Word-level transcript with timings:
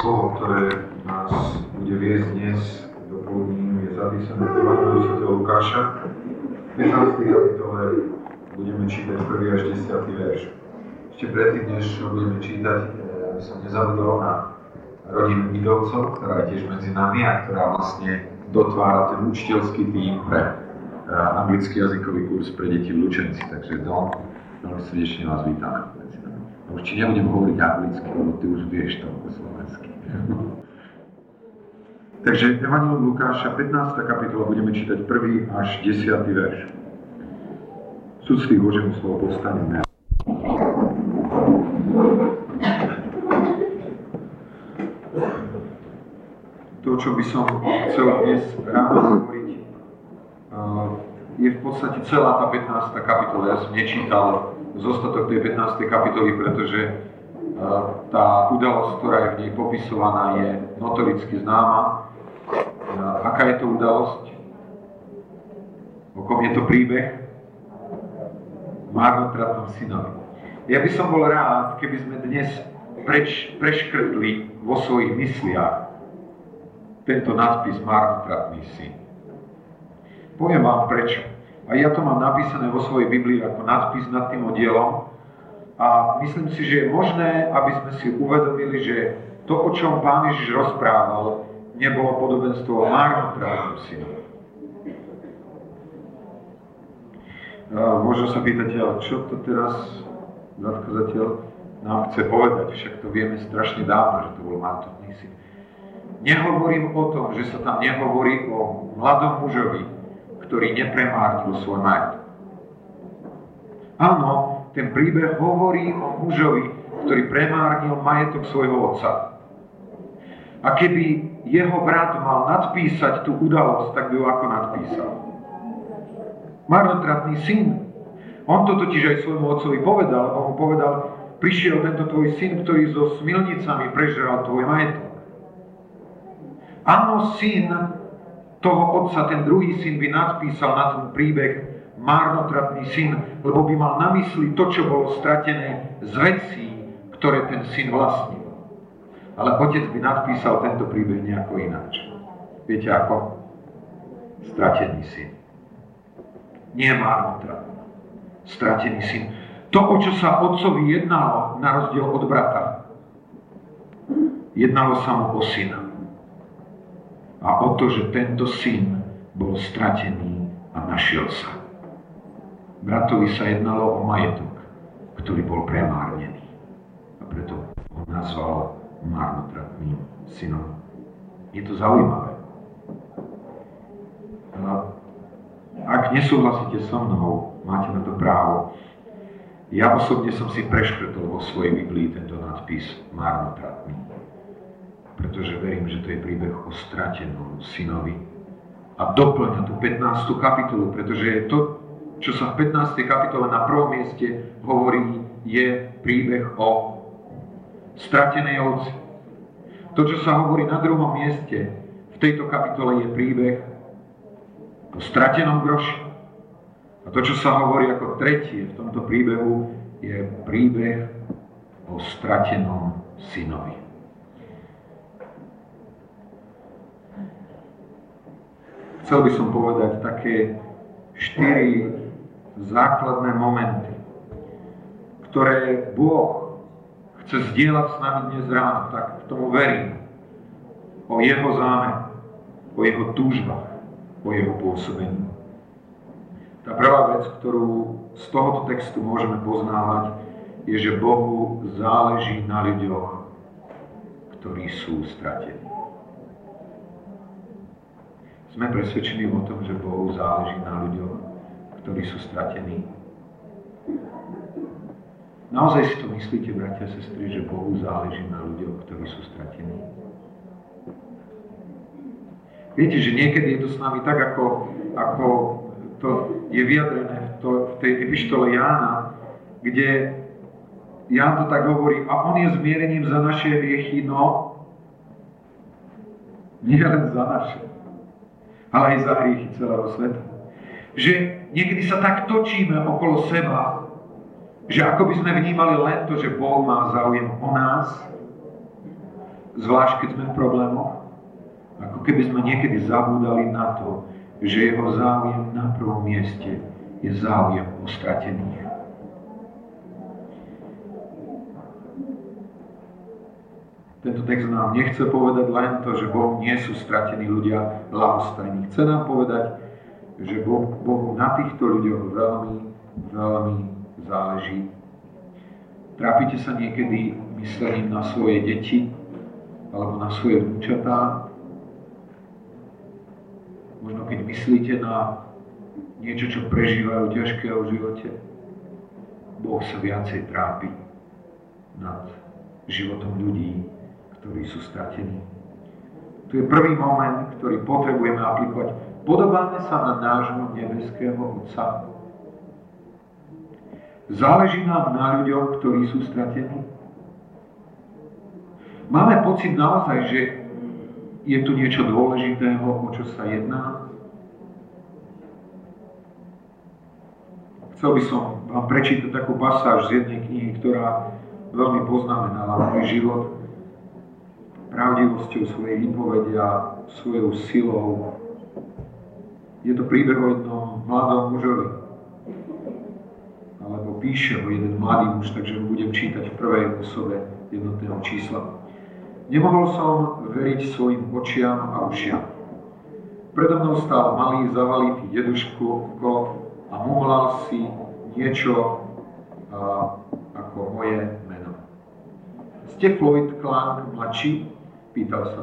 slovo, 0.00 0.32
ktoré 0.40 0.88
nás 1.04 1.32
bude 1.76 1.94
viesť 2.00 2.28
dnes 2.32 2.60
do 3.12 3.20
poludní, 3.20 3.84
je 3.84 4.00
zapísané 4.00 4.44
v 4.48 4.56
Evangeliu 4.56 5.00
Sv. 5.04 5.14
Lukáša. 5.28 5.80
V 6.48 6.72
15. 6.80 7.20
kapitole 7.20 7.80
budeme 8.56 8.84
čítať 8.88 9.16
1. 9.20 9.56
až 9.56 9.62
10. 9.76 10.20
verš. 10.20 10.40
Ešte 11.12 11.26
predtým, 11.28 11.64
než 11.76 11.84
budeme 12.00 12.36
čítať, 12.40 12.80
aby 13.36 13.40
som 13.44 13.60
nezabudol 13.60 14.24
na 14.24 14.32
rodinu 15.12 15.52
Idovcov, 15.52 16.16
ktorá 16.16 16.34
je 16.44 16.56
tiež 16.56 16.62
medzi 16.72 16.90
nami 16.96 17.20
a 17.20 17.44
ktorá 17.44 17.76
vlastne 17.76 18.24
dotvára 18.56 19.12
ten 19.12 19.20
učiteľský 19.28 19.82
tým 19.84 20.24
pre 20.24 20.40
eh, 20.40 21.38
anglický 21.44 21.76
jazykový 21.76 22.20
kurz 22.32 22.48
pre 22.56 22.72
deti 22.72 22.88
v 22.96 23.04
Lučenci. 23.04 23.42
Takže 23.52 23.84
Don, 23.84 24.16
veľmi 24.64 24.80
srdečne 24.88 25.28
vás 25.28 25.44
vítame 25.44 26.00
ti 26.82 26.96
nebudem 26.96 27.28
hovoriť 27.28 27.58
anglicky, 27.60 28.08
lebo 28.08 28.32
ty 28.38 28.46
už 28.46 28.62
vieš 28.72 28.92
to 29.02 29.06
po 29.06 29.28
slovensky. 29.34 29.89
Takže 32.20 32.60
Evangelium 32.60 33.16
Lukáša, 33.16 33.56
15. 33.56 33.96
kapitola, 34.04 34.44
budeme 34.44 34.76
čítať 34.76 35.08
1. 35.08 35.48
až 35.56 35.68
10. 35.82 36.04
verš. 36.28 36.58
Súctví 38.28 38.60
Božiemu 38.60 38.92
slovo 39.00 39.26
postaneme. 39.26 39.80
To, 46.84 46.90
čo 46.96 47.16
by 47.16 47.24
som 47.24 47.44
chcel 47.88 48.06
dnes 48.24 48.42
ráno 48.68 49.00
hovoriť, 49.00 49.48
je 51.40 51.48
v 51.56 51.58
podstate 51.64 52.04
celá 52.04 52.44
tá 52.44 52.46
15. 52.52 53.00
kapitola. 53.00 53.44
Ja 53.48 53.56
som 53.64 53.72
nečítal 53.72 54.54
zostatok 54.76 55.32
tej 55.32 55.40
15. 55.56 55.80
kapitoly, 55.88 56.36
pretože 56.36 57.00
tá 58.08 58.24
udalosť, 58.56 58.92
ktorá 58.98 59.16
je 59.20 59.30
v 59.30 59.38
nej 59.44 59.50
popisovaná, 59.52 60.24
je 60.40 60.48
notoricky 60.80 61.44
známa 61.44 62.10
aká 63.22 63.42
je 63.46 63.56
to 63.62 63.66
udalosť? 63.68 64.24
O 66.18 66.26
kom 66.26 66.42
je 66.42 66.50
to 66.56 66.66
príbeh? 66.66 67.22
Marnotratnom 68.90 69.70
synovi. 69.78 70.18
Ja 70.66 70.82
by 70.82 70.90
som 70.90 71.14
bol 71.14 71.22
rád, 71.22 71.78
keby 71.78 71.96
sme 72.02 72.16
dnes 72.26 72.50
preč, 73.06 73.54
preškrtli 73.62 74.50
vo 74.66 74.82
svojich 74.82 75.14
mysliach 75.14 75.94
tento 77.06 77.32
nadpis 77.34 77.78
Marnotratný 77.86 78.62
syn. 78.76 78.92
Poviem 80.36 80.66
vám 80.66 80.90
prečo. 80.90 81.22
A 81.70 81.78
ja 81.78 81.94
to 81.94 82.02
mám 82.02 82.18
napísané 82.18 82.66
vo 82.66 82.82
svojej 82.82 83.06
Biblii 83.06 83.46
ako 83.46 83.62
nadpis 83.62 84.10
nad 84.10 84.26
tým 84.34 84.42
oddielom. 84.42 85.06
A 85.80 86.20
myslím 86.20 86.52
si, 86.52 86.60
že 86.60 86.76
je 86.84 86.92
možné, 86.92 87.48
aby 87.48 87.70
sme 87.72 87.90
si 88.04 88.06
uvedomili, 88.12 88.84
že 88.84 88.96
to, 89.48 89.56
o 89.56 89.72
čom 89.72 90.04
Pán 90.04 90.28
Ježiš 90.28 90.52
rozprával, 90.52 91.48
nebolo 91.80 92.20
podobenstvo 92.20 92.84
o 92.84 92.92
márnotrávnom 92.92 93.80
synovi. 93.88 94.20
Možno 98.04 98.28
sa 98.28 98.44
pýtate, 98.44 98.76
ale 98.76 99.00
čo 99.00 99.24
to 99.32 99.40
teraz 99.40 99.72
nadkazateľ 100.60 101.26
nám 101.80 102.12
chce 102.12 102.28
povedať, 102.28 102.66
však 102.76 102.94
to 103.00 103.08
vieme 103.08 103.40
strašne 103.48 103.88
dávno, 103.88 104.28
že 104.28 104.30
to 104.36 104.40
bol 104.44 104.60
márnotný 104.60 105.16
syn. 105.16 105.32
Nehovorím 106.20 106.92
o 106.92 107.08
tom, 107.08 107.32
že 107.40 107.48
sa 107.48 107.64
tam 107.64 107.80
nehovorí 107.80 108.52
o 108.52 108.92
mladom 109.00 109.48
mužovi, 109.48 109.88
ktorý 110.44 110.76
nepremárnil 110.76 111.56
svoj 111.64 111.80
majetok. 111.80 112.28
Áno, 113.96 114.59
ten 114.80 114.96
príbeh 114.96 115.36
hovorí 115.36 115.92
o 115.92 116.24
mužovi, 116.24 116.72
ktorý 117.04 117.28
premárnil 117.28 118.00
majetok 118.00 118.48
svojho 118.48 118.96
otca. 118.96 119.36
A 120.64 120.72
keby 120.80 121.36
jeho 121.44 121.84
brat 121.84 122.16
mal 122.24 122.48
nadpísať 122.48 123.28
tú 123.28 123.36
udalosť, 123.36 123.92
tak 123.92 124.08
by 124.08 124.14
ju 124.16 124.24
ako 124.24 124.44
nadpísal. 124.48 125.10
Marnotratný 126.64 127.36
syn. 127.44 127.92
On 128.48 128.64
to 128.64 128.80
totiž 128.80 129.04
aj 129.04 129.16
svojmu 129.28 129.46
otcovi 129.60 129.84
povedal, 129.84 130.32
on 130.32 130.44
mu 130.52 130.54
povedal, 130.56 130.92
prišiel 131.44 131.84
tento 131.84 132.08
tvoj 132.08 132.40
syn, 132.40 132.64
ktorý 132.64 132.88
so 132.96 133.20
smilnicami 133.20 133.92
prežral 133.92 134.48
tvoj 134.48 134.64
majetok. 134.64 135.08
Áno, 136.88 137.36
syn 137.36 137.68
toho 138.64 138.82
otca, 139.04 139.28
ten 139.28 139.44
druhý 139.44 139.76
syn 139.84 140.00
by 140.00 140.08
nadpísal 140.08 140.72
na 140.72 140.84
ten 140.96 141.04
príbeh 141.12 141.52
marnotratný 142.00 142.88
syn, 142.96 143.12
lebo 143.44 143.68
by 143.68 143.74
mal 143.76 144.00
na 144.00 144.08
mysli 144.16 144.56
to, 144.56 144.72
čo 144.72 144.88
bolo 144.88 145.20
stratené 145.20 146.00
z 146.00 146.12
vecí, 146.16 146.66
ktoré 147.20 147.44
ten 147.52 147.68
syn 147.76 147.92
vlastnil. 147.92 148.48
Ale 149.36 149.60
otec 149.60 149.84
by 149.92 150.00
nadpísal 150.00 150.64
tento 150.64 150.88
príbeh 150.88 151.20
nejako 151.20 151.60
ináč. 151.60 152.00
Viete 152.64 152.88
ako? 152.88 153.36
Stratený 154.56 155.04
syn. 155.12 155.30
Nie 156.72 156.96
marnotratný. 156.96 157.84
Stratený 158.48 159.00
syn. 159.04 159.22
To, 159.70 159.80
o 159.86 159.94
čo 160.02 160.16
sa 160.18 160.42
otcovi 160.42 160.90
jednalo, 160.90 161.60
na 161.62 161.68
rozdiel 161.78 162.02
od 162.02 162.24
brata, 162.26 162.90
jednalo 164.58 164.98
sa 165.06 165.14
mu 165.14 165.38
o 165.38 165.42
syna. 165.46 165.86
A 167.40 167.64
o 167.64 167.78
to, 167.78 167.86
že 167.88 168.10
tento 168.10 168.50
syn 168.50 168.98
bol 169.38 169.54
stratený 169.56 170.50
a 170.74 170.90
našiel 170.90 171.30
sa. 171.30 171.59
Bratovi 172.80 173.28
sa 173.36 173.44
jednalo 173.44 174.00
o 174.00 174.08
majetok, 174.08 174.52
ktorý 175.20 175.44
bol 175.44 175.68
premárnený. 175.68 176.40
A 177.20 177.28
preto 177.28 177.52
ho 177.92 178.02
nazval 178.08 178.80
marnotratným 179.04 180.00
synom. 180.32 180.80
Je 181.52 181.60
to 181.60 181.76
zaujímavé. 181.76 182.40
Ak 185.90 186.14
nesúhlasíte 186.14 186.86
so 186.86 187.02
mnou, 187.02 187.60
máte 187.66 187.90
na 187.90 188.00
to 188.06 188.14
právo. 188.14 188.78
Ja 189.70 189.94
osobne 189.94 190.30
som 190.34 190.50
si 190.50 190.66
preškrtol 190.66 191.24
vo 191.30 191.40
svojej 191.52 191.84
Biblii 191.84 192.14
tento 192.14 192.38
nadpis 192.38 192.84
marnotratný. 193.12 193.94
Pretože 195.20 195.60
verím, 195.60 195.90
že 195.90 196.00
to 196.00 196.16
je 196.16 196.24
príbeh 196.24 196.54
o 196.54 196.70
stratenom 196.88 197.60
synovi. 197.76 198.16
A 198.96 199.12
doplňa 199.12 199.68
tú 199.68 199.74
15. 199.80 200.44
kapitolu, 200.44 200.92
pretože 200.92 201.24
je 201.24 201.42
to, 201.48 201.79
čo 202.20 202.36
sa 202.36 202.52
v 202.52 202.68
15. 202.68 203.00
kapitole 203.08 203.48
na 203.48 203.64
prvom 203.64 203.96
mieste 203.96 204.44
hovorí, 204.60 205.24
je 205.48 205.88
príbeh 206.04 206.52
o 206.60 207.00
stratenej 207.96 208.60
ovci. 208.60 208.92
To, 209.96 210.04
čo 210.04 210.20
sa 210.22 210.44
hovorí 210.44 210.68
na 210.68 210.78
druhom 210.84 211.16
mieste 211.16 211.72
v 212.12 212.16
tejto 212.20 212.46
kapitole 212.52 213.00
je 213.00 213.06
príbeh 213.16 213.56
o 214.92 215.00
stratenom 215.00 215.64
groši. 215.64 215.98
A 217.04 217.08
to, 217.08 217.24
čo 217.24 217.34
sa 217.40 217.56
hovorí 217.64 217.88
ako 217.88 218.20
tretie 218.20 218.68
v 218.68 218.76
tomto 218.76 219.08
príbehu, 219.08 219.72
je 220.04 220.28
príbeh 220.44 221.08
o 221.88 221.96
stratenom 222.12 223.00
synovi. 223.32 223.80
Chcel 229.08 229.26
by 229.26 229.30
som 229.32 229.48
povedať 229.50 229.90
také 230.04 230.36
štyri 231.18 232.00
základné 232.68 233.30
momenty, 233.40 233.94
ktoré 235.32 235.92
Boh 235.96 236.60
chce 237.24 237.54
zdieľať 237.54 237.86
s 237.86 237.96
nami 238.02 238.20
dnes 238.34 238.46
ráno, 238.50 238.92
tak 238.92 239.24
tomu 239.30 239.48
verím. 239.54 240.02
O 241.06 241.22
jeho 241.22 241.56
záme, 241.56 242.10
o 242.76 242.80
jeho 242.84 243.14
túžbách, 243.16 243.70
o 244.26 244.28
jeho 244.34 244.54
pôsobení. 244.60 245.30
Tá 246.66 246.76
prvá 246.76 247.16
vec, 247.16 247.24
ktorú 247.40 247.98
z 248.20 248.24
tohoto 248.28 248.68
textu 248.68 249.00
môžeme 249.00 249.40
poznávať, 249.42 250.20
je, 250.68 250.76
že 250.76 251.00
Bohu 251.00 251.64
záleží 251.80 252.44
na 252.44 252.62
ľuďoch, 252.68 253.26
ktorí 254.38 254.68
sú 254.84 255.08
stratení. 255.16 255.66
Sme 258.52 258.66
presvedčení 258.68 259.30
o 259.30 259.40
tom, 259.46 259.62
že 259.64 259.72
Bohu 259.78 260.12
záleží 260.12 260.58
na 260.66 260.84
ľuďoch, 260.84 261.19
ktorí 261.90 262.06
sú 262.06 262.22
stratení. 262.30 262.86
Naozaj 265.50 265.82
si 265.90 265.94
to 265.98 266.06
myslíte, 266.14 266.54
bratia 266.54 266.86
a 266.86 266.94
sestry, 266.94 267.26
že 267.26 267.50
Bohu 267.50 267.74
záleží 267.82 268.22
na 268.30 268.46
ľuďoch, 268.46 268.86
ktorí 268.86 269.10
sú 269.10 269.20
stratení? 269.34 269.74
Viete, 272.78 273.02
že 273.02 273.10
niekedy 273.10 273.58
je 273.58 273.60
to 273.66 273.68
s 273.74 273.76
nami 273.82 274.06
tak, 274.06 274.22
ako, 274.22 274.70
ako 274.94 275.26
to 275.98 276.08
je 276.54 276.62
vyjadrené 276.62 277.18
v, 277.18 277.30
to, 277.42 277.50
v 277.66 277.74
tej 277.82 277.92
epištole 278.06 278.54
Jána, 278.54 279.18
kde 279.66 280.14
Ján 281.10 281.42
to 281.42 281.50
tak 281.50 281.66
hovorí, 281.66 282.06
a 282.06 282.30
on 282.30 282.38
je 282.38 282.54
zmierením 282.54 283.10
za 283.10 283.18
naše 283.18 283.50
hriechy, 283.50 284.06
no 284.06 284.54
nie 286.62 286.78
len 286.78 287.10
za 287.10 287.24
naše, 287.26 287.60
ale 288.70 288.84
aj 288.94 288.98
za 289.02 289.12
hriechy 289.18 289.46
celého 289.58 289.90
sveta. 289.98 290.22
Že 290.94 291.39
niekedy 291.54 291.82
sa 291.86 292.02
tak 292.02 292.30
točíme 292.30 292.76
okolo 292.86 293.26
seba, 293.30 293.86
že 294.70 294.86
ako 294.86 295.10
by 295.10 295.14
sme 295.18 295.30
vnímali 295.42 295.76
len 295.82 295.98
to, 296.06 296.18
že 296.18 296.38
Boh 296.38 296.62
má 296.62 296.94
záujem 296.94 297.26
o 297.42 297.48
nás, 297.50 298.10
Zvlášť, 299.60 299.94
keď 300.00 300.08
sme 300.14 300.24
v 300.30 300.36
problémoch, 300.38 301.04
ako 301.82 301.98
keby 302.06 302.32
sme 302.32 302.40
niekedy 302.46 302.86
zabúdali 302.86 303.50
na 303.50 303.76
to, 303.82 304.08
že 304.40 304.72
jeho 304.72 304.96
záujem 304.96 305.52
na 305.52 305.74
prvom 305.76 306.06
mieste 306.06 306.62
je 307.04 307.10
záujem 307.18 307.66
o 307.66 307.84
stratených. 307.84 308.62
Tento 314.00 314.24
text 314.24 314.48
nám 314.48 314.72
nechce 314.72 315.04
povedať 315.12 315.52
len 315.52 315.84
to, 315.84 315.92
že 316.00 316.08
Bohu 316.08 316.40
nie 316.40 316.56
sú 316.64 316.72
stratení 316.72 317.28
ľudia 317.28 317.84
ľahostajní. 317.92 318.72
Chce 318.72 318.88
nám 318.88 319.04
povedať, 319.04 319.59
že 320.20 320.44
boh, 320.44 320.68
Bohu 320.84 321.16
na 321.16 321.32
týchto 321.40 321.64
ľuďoch 321.64 322.04
veľmi, 322.12 322.58
veľmi 323.12 323.56
záleží. 324.04 324.68
Trápite 325.96 326.36
sa 326.40 326.56
niekedy 326.56 327.16
myslením 327.40 327.92
na 327.92 328.04
svoje 328.12 328.44
deti 328.44 328.78
alebo 329.72 329.96
na 329.96 330.08
svoje 330.20 330.44
vnúčatá. 330.44 331.28
Možno 333.80 334.04
keď 334.04 334.18
myslíte 334.28 334.72
na 334.84 335.24
niečo, 336.00 336.28
čo 336.28 336.40
prežívajú 336.52 337.16
ťažké 337.16 337.48
v 337.48 337.70
živote, 337.76 338.08
Boh 339.40 339.60
sa 339.64 339.80
viacej 339.80 340.28
trápi 340.28 340.68
nad 341.80 342.12
životom 342.68 343.16
ľudí, 343.16 343.64
ktorí 344.20 344.44
sú 344.52 344.60
stratení. 344.68 345.20
Tu 346.28 346.44
je 346.44 346.44
prvý 346.44 346.76
moment, 346.76 347.26
ktorý 347.40 347.64
potrebujeme 347.64 348.20
aplikovať. 348.20 348.89
Podobáme 349.04 349.58
sa 349.64 349.76
na 349.80 349.94
nášho 349.98 350.52
nebeského 350.52 351.16
Otca. 351.16 351.88
Záleží 354.10 354.66
nám 354.66 354.92
na 354.92 355.22
ľuďoch, 355.22 355.62
ktorí 355.62 355.86
sú 355.88 356.02
stratení. 356.10 356.66
Máme 358.90 359.22
pocit 359.22 359.54
naozaj, 359.54 359.98
že 360.10 360.20
je 361.22 361.38
tu 361.46 361.54
niečo 361.54 361.86
dôležitého, 361.86 362.66
o 362.66 362.90
čo 362.90 363.06
sa 363.14 363.22
jedná. 363.30 363.86
Chcel 367.78 367.96
by 367.96 368.02
som 368.04 368.22
vám 368.50 368.66
prečítať 368.68 369.08
takú 369.14 369.38
pasáž 369.38 369.88
z 369.88 370.02
jednej 370.02 370.20
knihy, 370.26 370.50
ktorá 370.58 371.16
veľmi 371.56 371.86
poznamenala 371.88 372.76
môj 372.76 372.84
život 372.92 373.22
pravdivosťou 374.68 375.42
svojej 375.48 375.76
výpovede 375.88 376.34
a 376.36 376.82
svojou 377.00 377.32
silou. 377.48 378.19
Je 379.60 379.76
to 379.76 379.84
príbeh 379.84 380.16
o 380.16 380.26
jednom 380.32 380.88
mladom 380.88 381.36
mužovi, 381.36 381.68
alebo 383.60 384.00
píše 384.00 384.40
ho 384.40 384.48
jeden 384.48 384.80
mladý 384.80 385.20
muž, 385.20 385.36
takže 385.36 385.60
ho 385.60 385.68
budem 385.68 385.92
čítať 385.92 386.32
v 386.32 386.38
prvej 386.40 386.64
osobe 386.80 387.28
jednotného 387.52 388.00
čísla. 388.00 388.56
Nemohol 389.28 389.64
som 389.76 389.92
veriť 390.32 390.74
svojim 390.74 391.12
očiam 391.12 391.76
a 391.76 391.86
ušiam. 391.92 392.24
Predo 393.36 393.62
mnou 393.62 393.78
stál 393.84 394.18
malý 394.18 394.50
zavalitý 394.50 395.06
deduško 395.12 395.68
a 396.72 396.74
mumlal 396.82 397.46
si 397.46 397.62
niečo 398.18 398.82
a, 399.54 399.94
ako 400.34 400.74
moje 400.74 401.14
meno. 401.30 401.54
Ste 402.74 402.98
Floyd 402.98 403.38
Clark 403.38 403.92
mladší? 403.94 404.50
Pýtal 404.96 405.22
sa. 405.30 405.42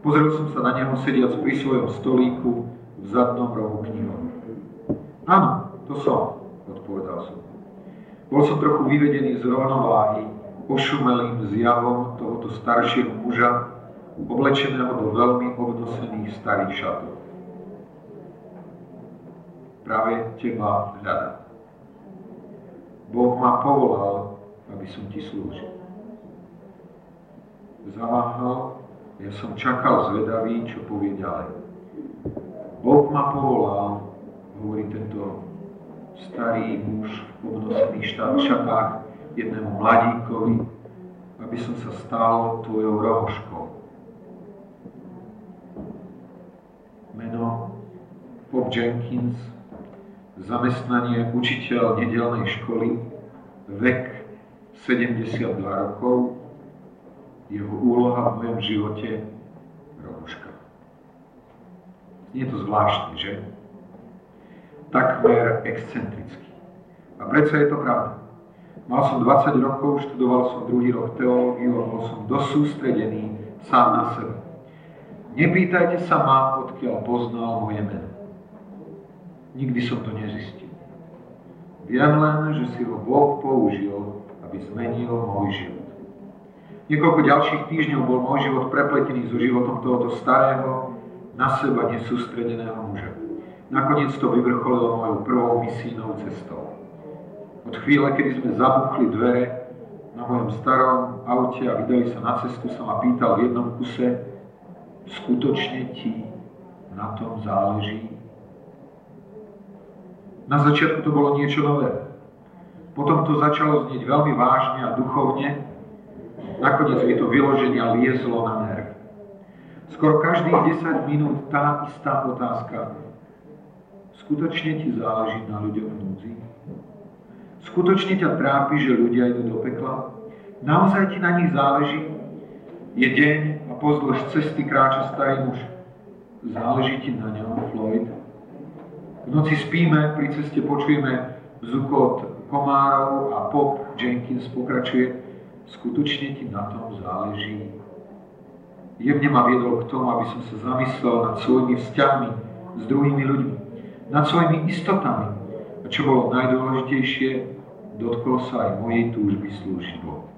Pozrel 0.00 0.32
som 0.32 0.48
sa 0.56 0.64
na 0.64 0.72
neho 0.72 0.96
sediac 1.04 1.36
pri 1.44 1.52
svojom 1.60 1.92
stolíku 2.00 2.71
v 3.02 3.52
rohu 3.58 3.78
knihom. 3.82 4.22
Áno, 5.26 5.50
to 5.90 5.98
som, 6.02 6.42
odpovedal 6.70 7.26
som. 7.26 7.38
Bol 8.30 8.42
som 8.48 8.62
trochu 8.62 8.88
vyvedený 8.88 9.42
z 9.42 9.44
rovnováhy, 9.44 10.24
ošumelým 10.70 11.52
zjavom 11.52 12.16
tohoto 12.16 12.48
staršieho 12.62 13.12
muža, 13.22 13.68
oblečeného 14.16 14.92
do 14.96 15.08
veľmi 15.12 15.58
obnosených 15.58 16.32
starých 16.40 16.72
šatov. 16.78 17.14
Práve 19.82 20.12
teba 20.38 20.96
hľadám. 21.02 21.42
Boh 23.12 23.36
ma 23.36 23.60
povolal, 23.60 24.40
aby 24.72 24.86
som 24.88 25.04
ti 25.12 25.20
slúžil 25.20 25.82
zaváhal, 27.90 28.78
ja 29.18 29.30
som 29.42 29.58
čakal 29.58 30.14
zvedavý, 30.14 30.62
čo 30.70 30.82
povie 30.86 31.18
ďalej. 31.18 31.61
Boh 32.82 33.06
ma 33.14 33.30
povolal, 33.30 34.10
hovorí 34.58 34.90
tento 34.90 35.46
starý 36.18 36.82
muž 36.82 37.14
v 37.38 37.54
obnosených 37.54 38.10
šatách 38.42 39.06
jednému 39.38 39.70
mladíkovi, 39.78 40.66
aby 41.38 41.56
som 41.62 41.78
sa 41.78 41.94
stal 42.02 42.66
tvojou 42.66 42.98
rohoškou. 42.98 43.64
Meno 47.14 47.70
Bob 48.50 48.74
Jenkins, 48.74 49.38
zamestnanie 50.42 51.30
učiteľ 51.30 52.02
nedelnej 52.02 52.50
školy, 52.50 52.98
vek 53.70 54.26
72 54.82 55.38
rokov, 55.62 56.34
jeho 57.46 57.74
úloha 57.78 58.34
v 58.34 58.36
mojom 58.42 58.58
živote 58.58 59.31
Je 62.32 62.44
to 62.48 62.56
zvláštne, 62.64 63.14
že? 63.20 63.32
Takmer 64.88 65.64
excentrický. 65.68 66.48
A 67.20 67.28
predsa 67.28 67.56
je 67.60 67.68
to 67.68 67.76
pravda. 67.80 68.18
Mal 68.88 69.02
som 69.08 69.24
20 69.24 69.62
rokov, 69.62 70.04
študoval 70.08 70.42
som 70.50 70.60
druhý 70.66 70.90
rok 70.90 71.14
teológiu 71.20 71.72
a 71.76 71.84
bol 71.86 72.02
som 72.08 72.18
dosť 72.26 72.46
sústredený 72.50 73.36
sám 73.68 73.88
na 73.94 74.04
sebe. 74.18 74.34
Nepýtajte 75.32 76.04
sa 76.08 76.20
ma, 76.20 76.60
odkiaľ 76.66 76.96
poznal 77.08 77.64
moje 77.64 77.80
meno. 77.80 78.10
Nikdy 79.56 79.80
som 79.84 80.04
to 80.04 80.12
nezistil. 80.12 80.68
Viem 81.88 82.12
len, 82.20 82.56
že 82.56 82.64
si 82.76 82.80
ho 82.84 82.96
Boh 83.00 83.40
použil, 83.40 84.24
aby 84.44 84.60
zmenil 84.72 85.12
môj 85.12 85.56
život. 85.56 85.88
Niekoľko 86.92 87.20
ďalších 87.24 87.62
týždňov 87.72 88.02
bol 88.04 88.20
môj 88.20 88.44
život 88.44 88.68
prepletený 88.68 89.28
so 89.32 89.40
životom 89.40 89.80
tohoto 89.80 90.08
starého, 90.20 90.91
na 91.34 91.48
seba 91.60 91.88
nesústredeného 91.88 92.76
muža. 92.76 93.12
Nakoniec 93.72 94.12
to 94.20 94.28
vyvrcholilo 94.28 94.96
mojou 94.96 95.16
prvou 95.24 95.52
misijnou 95.64 96.12
cestou. 96.24 96.76
Od 97.64 97.76
chvíle, 97.76 98.12
kedy 98.12 98.42
sme 98.42 98.58
zabuchli 98.58 99.06
dvere 99.08 99.44
na 100.12 100.28
mojom 100.28 100.50
starom 100.60 101.24
aute 101.24 101.64
a 101.64 101.80
vydali 101.80 102.12
sa 102.12 102.20
na 102.20 102.32
cestu, 102.44 102.68
sa 102.68 102.82
ma 102.84 103.00
pýtal 103.00 103.40
v 103.40 103.48
jednom 103.48 103.72
kuse, 103.80 104.28
skutočne 105.08 105.96
ti 105.96 106.28
na 106.92 107.16
tom 107.16 107.40
záleží? 107.40 108.12
Na 110.52 110.60
začiatku 110.68 111.00
to 111.00 111.10
bolo 111.14 111.40
niečo 111.40 111.64
nové. 111.64 111.90
Potom 112.92 113.24
to 113.24 113.40
začalo 113.40 113.88
znieť 113.88 114.04
veľmi 114.04 114.36
vážne 114.36 114.80
a 114.84 114.94
duchovne 115.00 115.72
Nakoniec 116.62 117.02
mi 117.02 117.18
to 117.18 117.26
vyloženia 117.26 117.90
liezlo 117.98 118.46
na 118.46 118.54
nerv. 118.70 118.81
Skoro 119.92 120.24
každých 120.24 120.80
10 120.80 121.10
minút 121.10 121.52
tá 121.52 121.86
istá 121.88 122.24
otázka. 122.24 122.96
Skutočne 124.24 124.80
ti 124.80 124.88
záleží 124.96 125.44
na 125.46 125.60
ľuďoch 125.60 125.88
v 125.88 125.96
núdzi? 126.00 126.32
Skutočne 127.68 128.16
ťa 128.16 128.40
trápi, 128.40 128.80
že 128.80 128.98
ľudia 128.98 129.30
idú 129.30 129.52
do 129.52 129.58
pekla? 129.60 130.10
Naozaj 130.62 131.12
ti 131.12 131.18
na 131.20 131.30
nich 131.38 131.50
záleží? 131.52 132.08
Je 132.96 133.08
deň 133.08 133.40
a 133.68 133.72
pozdĺž 133.80 134.18
cesty 134.32 134.62
kráča 134.64 135.12
starý 135.16 135.48
muž. 135.48 135.58
Záleží 136.44 136.94
ti 137.04 137.10
na 137.16 137.32
ňom, 137.32 137.72
Floyd? 137.72 138.06
V 139.22 139.30
noci 139.30 139.54
spíme, 139.56 140.18
pri 140.18 140.34
ceste 140.34 140.58
počujeme 140.60 141.38
zukot 141.62 142.26
komárov 142.50 143.32
a 143.32 143.38
Pop 143.54 143.94
Jenkins 143.94 144.44
pokračuje 144.50 145.14
skutočne 145.70 146.36
ti 146.36 146.44
na 146.50 146.68
tom 146.74 146.98
záleží. 146.98 147.81
Jemne 149.02 149.28
ma 149.28 149.42
viedol 149.50 149.82
k 149.82 149.90
tomu, 149.90 150.06
aby 150.14 150.24
som 150.30 150.40
sa 150.46 150.56
zamyslel 150.62 151.16
nad 151.26 151.36
svojimi 151.42 151.74
vzťahmi 151.74 152.28
s 152.78 152.82
druhými 152.86 153.22
ľuďmi, 153.26 153.54
nad 154.14 154.24
svojimi 154.30 154.70
istotami. 154.70 155.26
A 155.82 155.86
čo 155.90 156.06
bolo 156.06 156.30
najdôležitejšie, 156.30 157.30
dotkol 157.98 158.46
sa 158.46 158.70
aj 158.70 158.70
mojej 158.78 159.10
túžby 159.10 159.50
slúžiť 159.58 159.96
Bohu. 160.06 160.30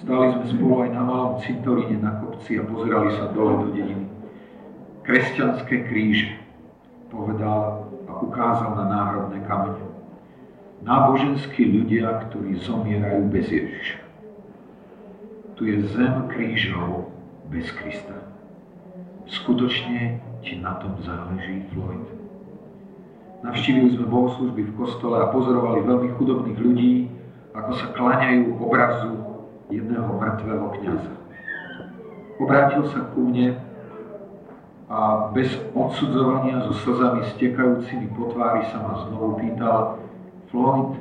Stali 0.00 0.26
sme 0.40 0.46
spolu 0.56 0.74
aj 0.88 0.90
na 0.96 1.02
malom 1.04 1.36
cintoríne 1.44 2.00
na 2.00 2.16
kopci 2.24 2.56
a 2.56 2.64
pozerali 2.64 3.12
sa 3.12 3.28
dole 3.36 3.52
do 3.60 3.68
dediny. 3.76 4.08
Kresťanské 5.04 5.84
kríže, 5.92 6.32
povedal 7.12 7.92
a 8.08 8.12
ukázal 8.24 8.72
na 8.72 8.84
náhrobné 8.88 9.44
kamene 9.44 9.86
náboženskí 10.86 11.66
ľudia, 11.66 12.30
ktorí 12.30 12.62
zomierajú 12.62 13.26
bez 13.32 13.50
Ježiša. 13.50 14.05
Tu 15.56 15.72
je 15.72 15.88
zem 15.88 16.28
krížov 16.28 17.08
bez 17.48 17.64
Krista. 17.72 18.28
Skutočne 19.24 20.20
ti 20.44 20.60
na 20.60 20.76
tom 20.76 21.00
záleží, 21.00 21.64
Floyd. 21.72 22.04
Navštívili 23.40 23.96
sme 23.96 24.04
bohoslužby 24.04 24.68
v 24.68 24.76
kostole 24.76 25.16
a 25.16 25.32
pozorovali 25.32 25.80
veľmi 25.80 26.08
chudobných 26.20 26.60
ľudí, 26.60 26.94
ako 27.56 27.72
sa 27.72 27.88
klaňajú 27.96 28.52
obrazu 28.60 29.16
jedného 29.72 30.12
mŕtvého 30.20 30.66
kniaza. 30.76 31.14
Obrátil 32.36 32.84
sa 32.92 33.08
ku 33.16 33.24
mne 33.24 33.56
a 34.92 35.32
bez 35.32 35.56
odsudzovania 35.72 36.68
so 36.68 36.76
slzami 36.84 37.32
stekajúcimi 37.32 38.12
po 38.12 38.28
tvári 38.28 38.60
sa 38.68 38.84
ma 38.84 39.08
znovu 39.08 39.40
pýtal 39.40 40.04
Floyd, 40.52 41.00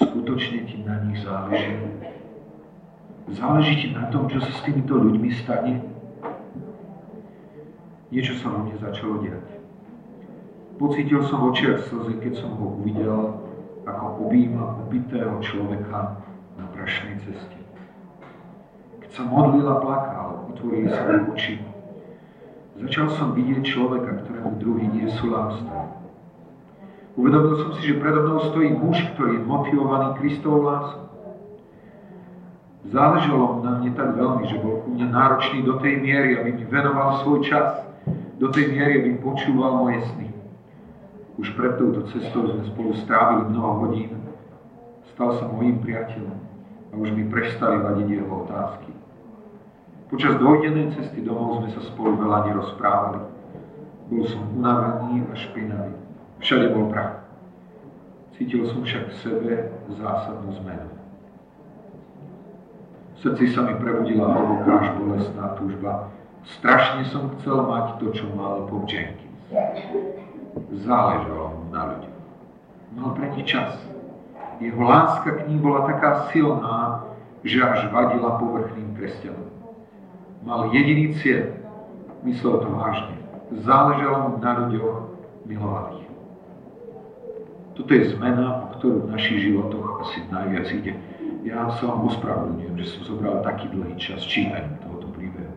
skutočne 0.00 0.64
ti 0.64 0.80
na 0.88 1.04
nich 1.04 1.20
záleží? 1.20 1.97
Záleží 3.28 3.74
ti 3.76 3.88
na 3.92 4.08
tom, 4.08 4.24
čo 4.32 4.40
sa 4.40 4.48
s 4.48 4.64
týmito 4.64 4.96
ľuďmi 4.96 5.30
stane? 5.44 5.84
Niečo 8.08 8.40
sa 8.40 8.48
vo 8.48 8.64
mne 8.64 8.76
začalo 8.80 9.20
diať. 9.20 9.44
Pocítil 10.80 11.20
som 11.28 11.44
v 11.44 11.52
očiach 11.52 11.92
slzy, 11.92 12.14
keď 12.24 12.32
som 12.40 12.56
ho 12.56 12.80
uvidel, 12.80 13.44
ako 13.84 14.24
objíma 14.24 14.88
ubitého 14.88 15.36
človeka 15.44 16.24
na 16.56 16.64
prašnej 16.72 17.20
ceste. 17.28 17.58
Keď 19.04 19.10
sa 19.12 19.22
modlil 19.28 19.68
plakal, 19.80 20.48
otvorili 20.54 20.88
sa 20.88 21.04
oči 21.28 21.60
Začal 22.78 23.10
som 23.18 23.34
vidieť 23.34 23.66
človeka, 23.66 24.22
ktorému 24.22 24.62
druhý 24.62 24.86
nie 24.86 25.10
sú. 25.18 25.34
Uvedomil 27.18 27.58
som 27.58 27.70
si, 27.74 27.90
že 27.90 27.98
predo 27.98 28.22
mnou 28.22 28.38
stojí 28.54 28.70
muž, 28.70 29.02
ktorý 29.18 29.42
je 29.42 29.48
motivovaný 29.50 30.14
Kristovou 30.22 30.62
láskou. 30.62 31.07
Záležalo 32.86 33.58
na 33.66 33.82
mne 33.82 33.90
tak 33.98 34.14
veľmi, 34.14 34.46
že 34.46 34.62
bol 34.62 34.86
ku 34.86 34.94
mne 34.94 35.10
náročný 35.10 35.66
do 35.66 35.82
tej 35.82 35.98
miery, 35.98 36.38
aby 36.38 36.54
mi 36.54 36.64
venoval 36.70 37.26
svoj 37.26 37.42
čas, 37.42 37.82
do 38.38 38.46
tej 38.54 38.70
miery, 38.70 39.02
aby 39.02 39.10
počúval 39.18 39.82
moje 39.82 39.98
sny. 40.14 40.30
Už 41.42 41.58
pred 41.58 41.74
touto 41.74 42.06
cestou 42.14 42.46
sme 42.46 42.62
spolu 42.70 42.94
strávili 43.02 43.50
mnoho 43.50 43.72
hodín. 43.82 44.14
Stal 45.14 45.34
sa 45.38 45.50
mojím 45.50 45.82
priateľom 45.82 46.38
a 46.90 46.94
už 46.94 47.10
mi 47.14 47.26
prestali 47.26 47.82
vadiť 47.82 48.06
jeho 48.06 48.46
otázky. 48.46 48.90
Počas 50.08 50.38
dvojdennej 50.40 50.94
cesty 50.94 51.20
domov 51.20 51.62
sme 51.62 51.70
sa 51.74 51.82
spolu 51.84 52.16
veľa 52.16 52.48
nerozprávali. 52.48 53.20
Bol 54.08 54.24
som 54.24 54.40
unavený 54.56 55.26
a 55.28 55.34
špinavý. 55.36 55.94
Všade 56.40 56.72
bol 56.72 56.88
prach. 56.88 57.26
Cítil 58.38 58.64
som 58.70 58.86
však 58.86 59.10
v 59.10 59.18
sebe 59.20 59.52
zásadnú 59.98 60.54
zmenu. 60.62 60.97
V 63.18 63.26
srdci 63.26 63.50
sa 63.50 63.66
mi 63.66 63.74
prebudila 63.82 64.30
hlboká 64.30 64.72
až 64.78 64.88
bolestná 64.94 65.58
túžba. 65.58 66.14
Strašne 66.58 67.02
som 67.10 67.34
chcel 67.38 67.66
mať 67.66 67.98
to, 67.98 68.14
čo 68.14 68.30
mal 68.38 68.70
Bob 68.70 68.86
Jenkins. 68.86 69.42
Záležalo 70.86 71.58
mu 71.58 71.62
na 71.74 71.82
ľuďoch. 71.92 72.18
Mal 72.94 73.10
pre 73.18 73.26
nich 73.34 73.50
čas. 73.50 73.74
Jeho 74.62 74.80
láska 74.80 75.34
k 75.34 75.50
ním 75.50 75.60
bola 75.60 75.90
taká 75.90 76.30
silná, 76.30 77.10
že 77.42 77.58
až 77.58 77.90
vadila 77.90 78.38
povrchným 78.38 78.94
kresťanom 78.94 79.58
mal 80.48 80.70
jediný 80.72 81.14
cieľ. 81.18 81.54
Myslel 82.22 82.62
to 82.62 82.68
vážne. 82.72 83.14
Záležalo 83.62 84.16
mu 84.28 84.36
na 84.42 84.52
ľuďoch 84.64 84.96
milovaných. 85.46 86.10
Toto 87.78 87.90
je 87.94 88.10
zmena, 88.10 88.66
o 88.66 88.74
ktorú 88.74 89.06
v 89.06 89.10
našich 89.14 89.38
životoch 89.48 90.02
asi 90.02 90.26
najviac 90.32 90.66
ide. 90.74 90.92
Ja 91.48 91.72
sa 91.80 91.88
vám 91.88 92.12
ospravedlňujem, 92.12 92.76
že 92.76 92.86
som 92.92 93.16
zobral 93.16 93.40
taký 93.40 93.72
dlhý 93.72 93.96
čas 93.96 94.20
čítaním 94.28 94.76
tohoto 94.84 95.08
príbehu. 95.16 95.48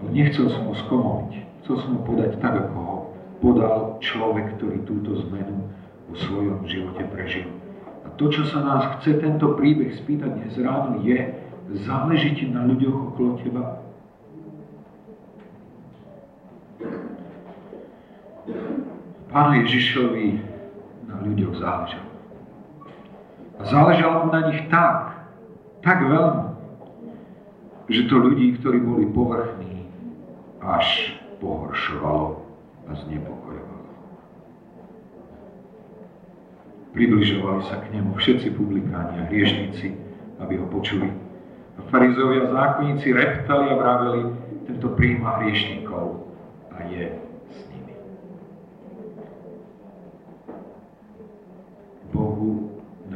Ale 0.00 0.08
nechcel 0.08 0.48
som 0.48 0.72
ho 0.72 0.74
skomoviť. 0.88 1.32
Chcel 1.60 1.76
som 1.84 1.90
ho 1.92 2.02
podať 2.08 2.40
tak, 2.40 2.56
ako 2.56 2.76
ho 2.80 2.96
podal 3.44 4.00
človek, 4.00 4.56
ktorý 4.56 4.80
túto 4.88 5.20
zmenu 5.28 5.68
vo 6.08 6.14
svojom 6.16 6.64
živote 6.64 7.04
prežil. 7.12 7.44
A 8.08 8.10
to, 8.16 8.32
čo 8.32 8.48
sa 8.48 8.64
nás 8.64 8.82
chce 8.96 9.20
tento 9.20 9.52
príbeh 9.52 9.92
spýtať 10.00 10.40
dnes 10.40 10.56
ráno, 10.56 11.04
je, 11.04 11.28
záleží 11.84 12.48
na 12.48 12.64
ľuďoch 12.64 13.12
okolo 13.12 13.36
teba? 13.44 13.84
Pánu 19.28 19.60
Ježišovi 19.60 20.40
na 21.04 21.20
ľuďoch 21.20 21.60
záležalo. 21.60 22.09
Záležalo 23.68 24.24
mu 24.24 24.28
na 24.32 24.48
nich 24.48 24.64
tak, 24.72 25.20
tak 25.84 26.00
veľmi, 26.00 26.48
že 27.90 28.08
to 28.08 28.16
ľudí, 28.16 28.56
ktorí 28.60 28.80
boli 28.80 29.04
povrchní, 29.12 29.84
až 30.60 31.16
pohoršovalo 31.40 32.40
a 32.88 32.90
znepokojovalo. 33.04 33.88
Približovali 36.92 37.62
sa 37.68 37.80
k 37.84 37.96
nemu 37.96 38.16
všetci 38.16 38.48
publikáni 38.56 39.24
a 39.24 39.28
hriešnici, 39.28 39.96
aby 40.40 40.56
ho 40.56 40.66
počuli 40.68 41.08
farizovia 41.88 42.44
a 42.44 42.52
zákonníci 42.52 43.08
reptali 43.16 43.72
a 43.72 43.76
vraveli, 43.76 44.20
tento 44.68 44.92
príjma 44.92 45.40
hriešnikov 45.40 46.28
a 46.76 46.84
je 46.92 47.29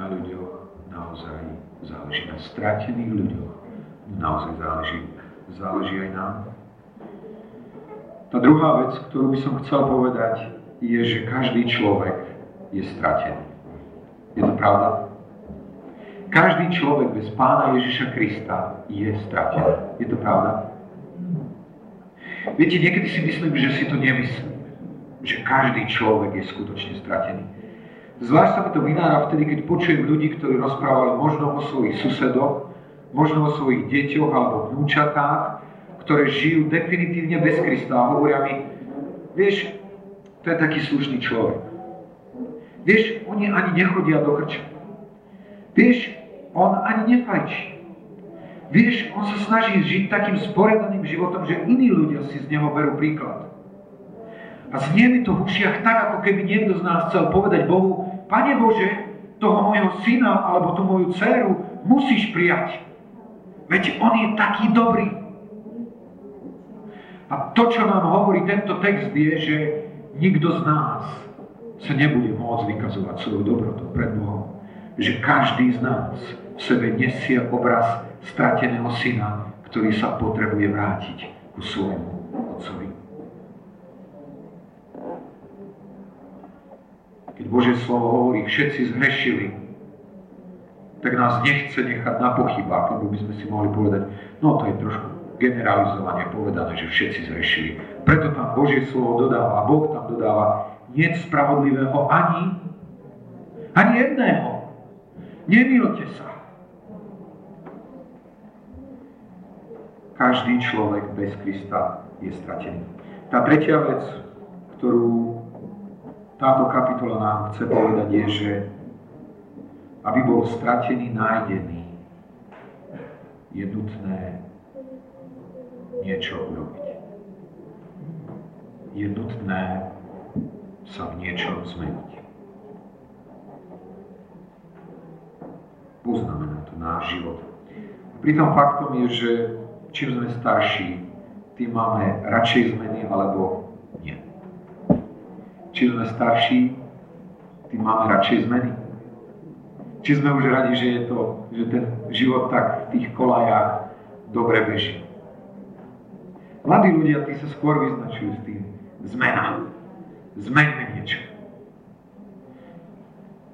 na 0.04 0.12
ľuďoch 0.12 0.52
naozaj 0.92 1.40
záleží, 1.88 2.22
na 2.28 2.36
stratených 2.52 3.12
ľuďoch 3.24 3.54
naozaj 4.20 4.52
záleží, 4.60 5.00
záleží 5.56 5.96
aj 5.96 6.10
nám. 6.12 6.34
Tá 8.28 8.36
druhá 8.36 8.70
vec, 8.84 8.92
ktorú 9.08 9.32
by 9.32 9.38
som 9.40 9.52
chcel 9.64 9.80
povedať, 9.88 10.52
je, 10.84 11.00
že 11.00 11.18
každý 11.24 11.64
človek 11.72 12.28
je 12.76 12.84
stratený. 12.98 13.48
Je 14.36 14.44
to 14.44 14.52
pravda? 14.60 15.08
Každý 16.28 16.66
človek 16.74 17.14
bez 17.14 17.30
Pána 17.38 17.78
Ježiša 17.78 18.06
Krista 18.12 18.84
je 18.92 19.08
stratený. 19.24 19.72
Je 20.02 20.06
to 20.10 20.20
pravda? 20.20 20.68
Viete, 22.60 22.76
niekedy 22.76 23.08
si 23.08 23.20
myslím, 23.24 23.56
že 23.56 23.70
si 23.80 23.84
to 23.88 23.96
nemyslím. 23.96 24.52
Že 25.24 25.36
každý 25.48 25.88
človek 25.88 26.36
je 26.36 26.44
skutočne 26.52 26.92
stratený. 27.00 27.53
Zvlášť 28.22 28.52
sa 28.54 28.60
mi 28.62 28.70
to 28.70 28.80
vynára 28.86 29.26
vtedy, 29.26 29.42
keď 29.50 29.58
počujem 29.66 30.06
ľudí, 30.06 30.38
ktorí 30.38 30.54
rozprávali 30.62 31.18
možno 31.18 31.58
o 31.58 31.60
svojich 31.66 31.98
susedoch, 31.98 32.70
možno 33.10 33.50
o 33.50 33.54
svojich 33.58 33.90
deťoch 33.90 34.30
alebo 34.30 34.70
vnúčatách, 34.70 35.64
ktoré 36.06 36.30
žijú 36.30 36.70
definitívne 36.70 37.42
bez 37.42 37.58
Krista 37.58 37.94
a 37.96 38.10
hovoria 38.14 38.38
mi, 38.46 38.54
vieš, 39.34 39.66
to 40.44 40.52
je 40.52 40.56
taký 40.60 40.78
slušný 40.86 41.18
človek. 41.18 41.58
Vieš, 42.84 43.24
oni 43.26 43.48
ani 43.48 43.82
nechodia 43.82 44.20
do 44.20 44.36
krča. 44.36 44.62
Vieš, 45.72 46.12
on 46.52 46.84
ani 46.84 47.18
nefajčí. 47.18 47.80
Vieš, 48.70 49.10
on 49.16 49.24
sa 49.26 49.38
snaží 49.48 49.80
žiť 49.80 50.12
takým 50.12 50.36
sporedaným 50.38 51.02
životom, 51.02 51.48
že 51.48 51.64
iní 51.64 51.90
ľudia 51.90 52.28
si 52.28 52.44
z 52.44 52.46
neho 52.52 52.70
berú 52.70 52.94
príklad. 53.00 53.48
A 54.74 54.76
znie 54.90 55.06
mi 55.08 55.20
to 55.22 55.32
v 55.32 55.46
ušiach 55.46 55.86
tak, 55.86 55.96
ako 56.10 56.18
keby 56.26 56.44
niekto 56.44 56.76
z 56.76 56.82
nás 56.82 57.08
chcel 57.08 57.30
povedať 57.30 57.70
Bohu, 57.70 58.03
Pane 58.28 58.52
Bože, 58.56 58.88
toho 59.42 59.70
môjho 59.70 59.90
syna 60.06 60.40
alebo 60.46 60.72
tú 60.78 60.82
moju 60.86 61.06
dceru 61.12 61.52
musíš 61.84 62.32
prijať. 62.32 62.80
Veď 63.68 64.00
on 64.00 64.12
je 64.16 64.28
taký 64.38 64.64
dobrý. 64.72 65.08
A 67.28 67.50
to, 67.56 67.72
čo 67.72 67.82
nám 67.88 68.04
hovorí 68.04 68.44
tento 68.44 68.78
text, 68.84 69.10
je, 69.10 69.32
že 69.40 69.56
nikto 70.20 70.60
z 70.60 70.60
nás 70.64 71.02
sa 71.80 71.92
nebude 71.92 72.32
môcť 72.36 72.64
vykazovať 72.76 73.16
svoju 73.20 73.42
dobrotu 73.42 73.84
pred 73.92 74.12
Bohom. 74.16 74.60
Že 75.00 75.12
každý 75.24 75.74
z 75.74 75.80
nás 75.82 76.14
v 76.54 76.60
sebe 76.60 76.94
nesie 76.94 77.42
obraz 77.50 78.06
strateného 78.30 78.88
syna, 79.02 79.50
ktorý 79.68 79.90
sa 79.92 80.14
potrebuje 80.16 80.70
vrátiť 80.70 81.18
ku 81.52 81.60
svojmu 81.60 82.12
otcovi. 82.56 83.03
Keď 87.34 87.44
Božie 87.50 87.74
slovo 87.82 88.06
hovorí, 88.14 88.46
všetci 88.46 88.94
zhrešili, 88.94 89.46
tak 91.02 91.18
nás 91.18 91.42
nechce 91.42 91.76
nechať 91.76 92.16
na 92.16 92.30
pochybách, 92.38 92.96
lebo 92.96 93.12
by 93.12 93.18
sme 93.20 93.32
si 93.36 93.44
mohli 93.50 93.68
povedať, 93.74 94.02
no 94.40 94.56
to 94.56 94.70
je 94.70 94.80
trošku 94.80 95.06
generalizovanie 95.42 96.30
povedané, 96.30 96.72
že 96.78 96.86
všetci 96.88 97.20
zhrešili. 97.28 97.70
Preto 98.06 98.30
tam 98.32 98.54
Božie 98.54 98.86
slovo 98.88 99.26
dodáva, 99.26 99.66
Boh 99.66 99.90
tam 99.90 100.14
dodáva, 100.14 100.78
nie 100.94 101.10
spravodlivého 101.26 102.06
ani, 102.06 102.54
ani 103.74 103.92
jedného. 103.98 104.50
Nemilte 105.50 106.06
sa. 106.16 106.28
Každý 110.14 110.62
človek 110.62 111.04
bez 111.18 111.34
Krista 111.42 112.06
je 112.22 112.30
stratený. 112.38 112.86
Tá 113.34 113.42
tretia 113.42 113.82
vec, 113.82 114.06
ktorú 114.78 115.33
táto 116.38 116.66
kapitola 116.66 117.16
nám 117.20 117.38
chce 117.52 117.64
povedať, 117.66 118.08
je, 118.10 118.26
že 118.28 118.50
aby 120.04 120.20
bol 120.26 120.44
stratený, 120.44 121.14
nájdený, 121.14 121.84
je 123.54 123.64
nutné 123.70 124.42
niečo 126.02 126.36
urobiť. 126.50 126.86
Je 128.94 129.06
nutné 129.08 129.62
sa 130.84 131.08
v 131.14 131.24
niečom 131.24 131.64
zmeniť. 131.64 132.12
Poznamená 136.04 136.68
to 136.68 136.74
náš 136.76 137.02
život. 137.16 137.40
Pritom 138.20 138.52
faktom 138.52 139.00
je, 139.00 139.06
že 139.08 139.30
čím 139.96 140.20
sme 140.20 140.28
starší, 140.36 141.00
tým 141.56 141.70
máme 141.72 142.26
radšej 142.28 142.76
zmeny 142.76 143.08
alebo. 143.08 143.63
Čím 145.74 145.98
sme 145.98 146.06
starší, 146.14 146.60
tým 147.74 147.80
máme 147.82 148.06
radšej 148.06 148.46
zmeny. 148.46 148.70
Či 150.06 150.22
sme 150.22 150.30
už 150.38 150.46
radi, 150.46 150.78
že 150.78 150.86
je 150.86 151.00
to, 151.10 151.18
že 151.50 151.64
ten 151.66 151.84
život 152.14 152.54
tak 152.54 152.86
v 152.86 152.88
tých 152.94 153.06
kolajách 153.18 153.90
dobre 154.30 154.62
beží. 154.70 155.02
Mladí 156.62 156.94
ľudia, 156.94 157.26
tí 157.26 157.34
sa 157.42 157.50
skôr 157.58 157.90
vyznačujú 157.90 158.30
s 158.38 158.40
tým. 158.46 158.62
Zmena. 159.02 159.66
Zmeňme 160.38 160.84
niečo. 160.94 161.18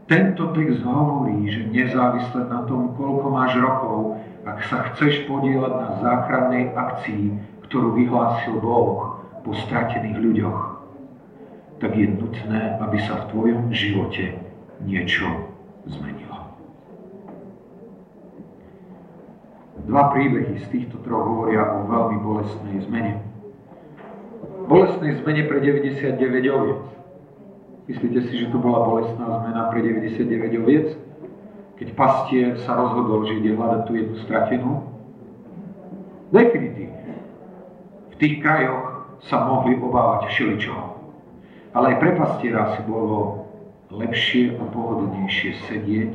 Tento 0.04 0.52
text 0.52 0.82
hovorí, 0.84 1.48
že 1.48 1.70
nezávisle 1.72 2.50
na 2.50 2.66
tom, 2.68 2.98
koľko 3.00 3.26
máš 3.32 3.56
rokov, 3.56 4.20
ak 4.44 4.58
sa 4.68 4.92
chceš 4.92 5.24
podielať 5.24 5.72
na 5.72 5.88
záchrannej 6.04 6.74
akcii, 6.76 7.24
ktorú 7.64 7.96
vyhlásil 7.96 8.58
Boh 8.60 9.22
po 9.46 9.54
stratených 9.54 10.18
ľuďoch, 10.18 10.79
tak 11.80 11.96
je 11.96 12.06
nutné, 12.06 12.76
aby 12.78 12.98
sa 13.08 13.24
v 13.24 13.28
tvojom 13.32 13.62
živote 13.72 14.36
niečo 14.84 15.26
zmenilo. 15.88 16.36
Dva 19.88 20.12
príbehy 20.12 20.60
z 20.60 20.66
týchto 20.70 21.00
troch 21.02 21.24
hovoria 21.24 21.64
o 21.64 21.88
veľmi 21.88 22.16
bolestnej 22.20 22.84
zmene. 22.84 23.24
Bolestnej 24.68 25.18
zmene 25.24 25.48
pre 25.48 25.58
99 25.64 26.20
oviec 26.52 26.90
Myslíte 27.90 28.22
si, 28.30 28.38
že 28.38 28.54
to 28.54 28.62
bola 28.62 28.86
bolestná 28.86 29.26
zmena 29.42 29.66
pre 29.74 29.82
99 29.82 30.62
oviec? 30.62 30.94
Keď 31.74 31.88
pastier 31.98 32.54
sa 32.62 32.78
rozhodol, 32.78 33.26
že 33.26 33.42
ide 33.42 33.58
hľadať 33.58 33.82
tú 33.82 33.92
jednu 33.98 34.16
stratenú? 34.22 34.72
Definitívne. 36.30 37.18
V 38.12 38.16
tých 38.22 38.38
krajoch 38.46 39.10
sa 39.26 39.42
mohli 39.42 39.74
obávať 39.74 40.30
všeličoho. 40.30 40.99
Ale 41.70 41.94
aj 41.94 41.96
pre 42.02 42.10
pastiera 42.18 42.74
si 42.74 42.80
bolo 42.86 43.46
lepšie 43.90 44.58
a 44.58 44.62
pohodlnejšie 44.70 45.50
sedieť 45.70 46.14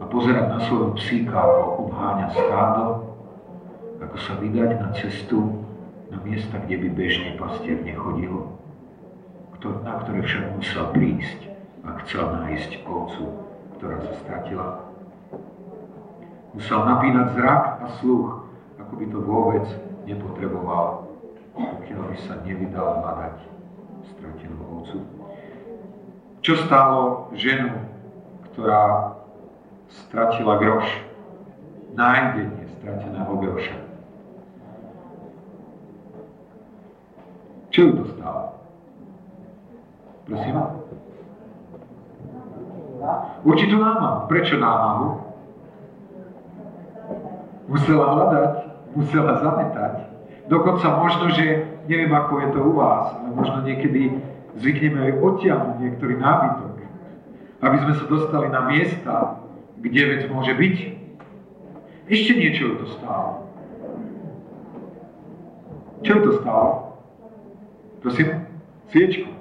a 0.00 0.04
pozerať 0.08 0.46
na 0.52 0.58
svojho 0.64 0.96
psíka, 1.00 1.36
ako 1.36 1.88
obháňa 1.88 2.28
stádo, 2.32 2.84
ako 4.00 4.16
sa 4.20 4.32
vydať 4.40 4.70
na 4.80 4.88
cestu 4.96 5.64
na 6.12 6.20
miesta, 6.24 6.60
kde 6.64 6.76
by 6.84 6.88
bežne 6.92 7.36
pastier 7.40 7.80
nechodil 7.80 8.54
na 9.64 9.96
ktoré 10.04 10.20
však 10.20 10.60
musel 10.60 10.92
prísť 10.92 11.40
a 11.88 11.96
chcel 12.04 12.28
nájsť 12.36 12.84
ovcu, 12.84 13.24
ktorá 13.80 13.96
sa 13.96 14.12
stratila. 14.20 14.68
Musel 16.52 16.84
napínať 16.84 17.32
zrak 17.32 17.62
a 17.80 17.86
sluch, 17.98 18.44
ako 18.76 18.92
by 19.00 19.04
to 19.08 19.18
vôbec 19.24 19.66
nepotreboval, 20.04 21.08
pokiaľ 21.56 22.02
by 22.12 22.16
sa 22.28 22.34
nevydal 22.44 23.00
hľadať 23.00 23.53
stratenú 24.12 24.60
ovcu. 24.60 24.98
Čo 26.44 26.60
stálo 26.68 27.32
ženu, 27.32 27.72
ktorá 28.52 29.16
stratila 29.88 30.60
groš, 30.60 30.84
nájdenie 31.96 32.68
strateného 32.80 33.32
groša? 33.40 33.76
Čo 37.72 37.80
ju 37.80 37.92
to 37.98 38.04
stálo? 38.14 38.54
Prosím? 40.28 40.54
Určitú 43.44 43.76
námahu. 43.76 44.30
Prečo 44.30 44.56
námahu? 44.56 45.08
Musela 47.68 48.06
hľadať, 48.14 48.52
musela 48.94 49.32
zametať. 49.40 50.13
Dokonca 50.44 51.00
možno, 51.00 51.32
že 51.32 51.64
neviem, 51.88 52.12
ako 52.12 52.32
je 52.40 52.48
to 52.52 52.60
u 52.60 52.72
vás, 52.76 53.16
ale 53.16 53.32
možno 53.32 53.64
niekedy 53.64 54.12
zvykneme 54.60 55.00
aj 55.08 55.12
odtiahnuť 55.24 55.76
niektorý 55.80 56.14
nábytok, 56.20 56.72
aby 57.64 57.76
sme 57.80 57.92
sa 57.96 58.04
dostali 58.04 58.46
na 58.52 58.68
miesta, 58.68 59.40
kde 59.80 60.02
vec 60.04 60.22
môže 60.28 60.52
byť. 60.52 60.76
Ešte 62.12 62.32
niečo 62.36 62.76
to 62.76 62.86
stálo. 63.00 63.48
Čo 66.04 66.20
to 66.20 66.30
stálo? 66.44 67.00
Prosím? 68.04 68.44
Sviečku. 68.92 69.32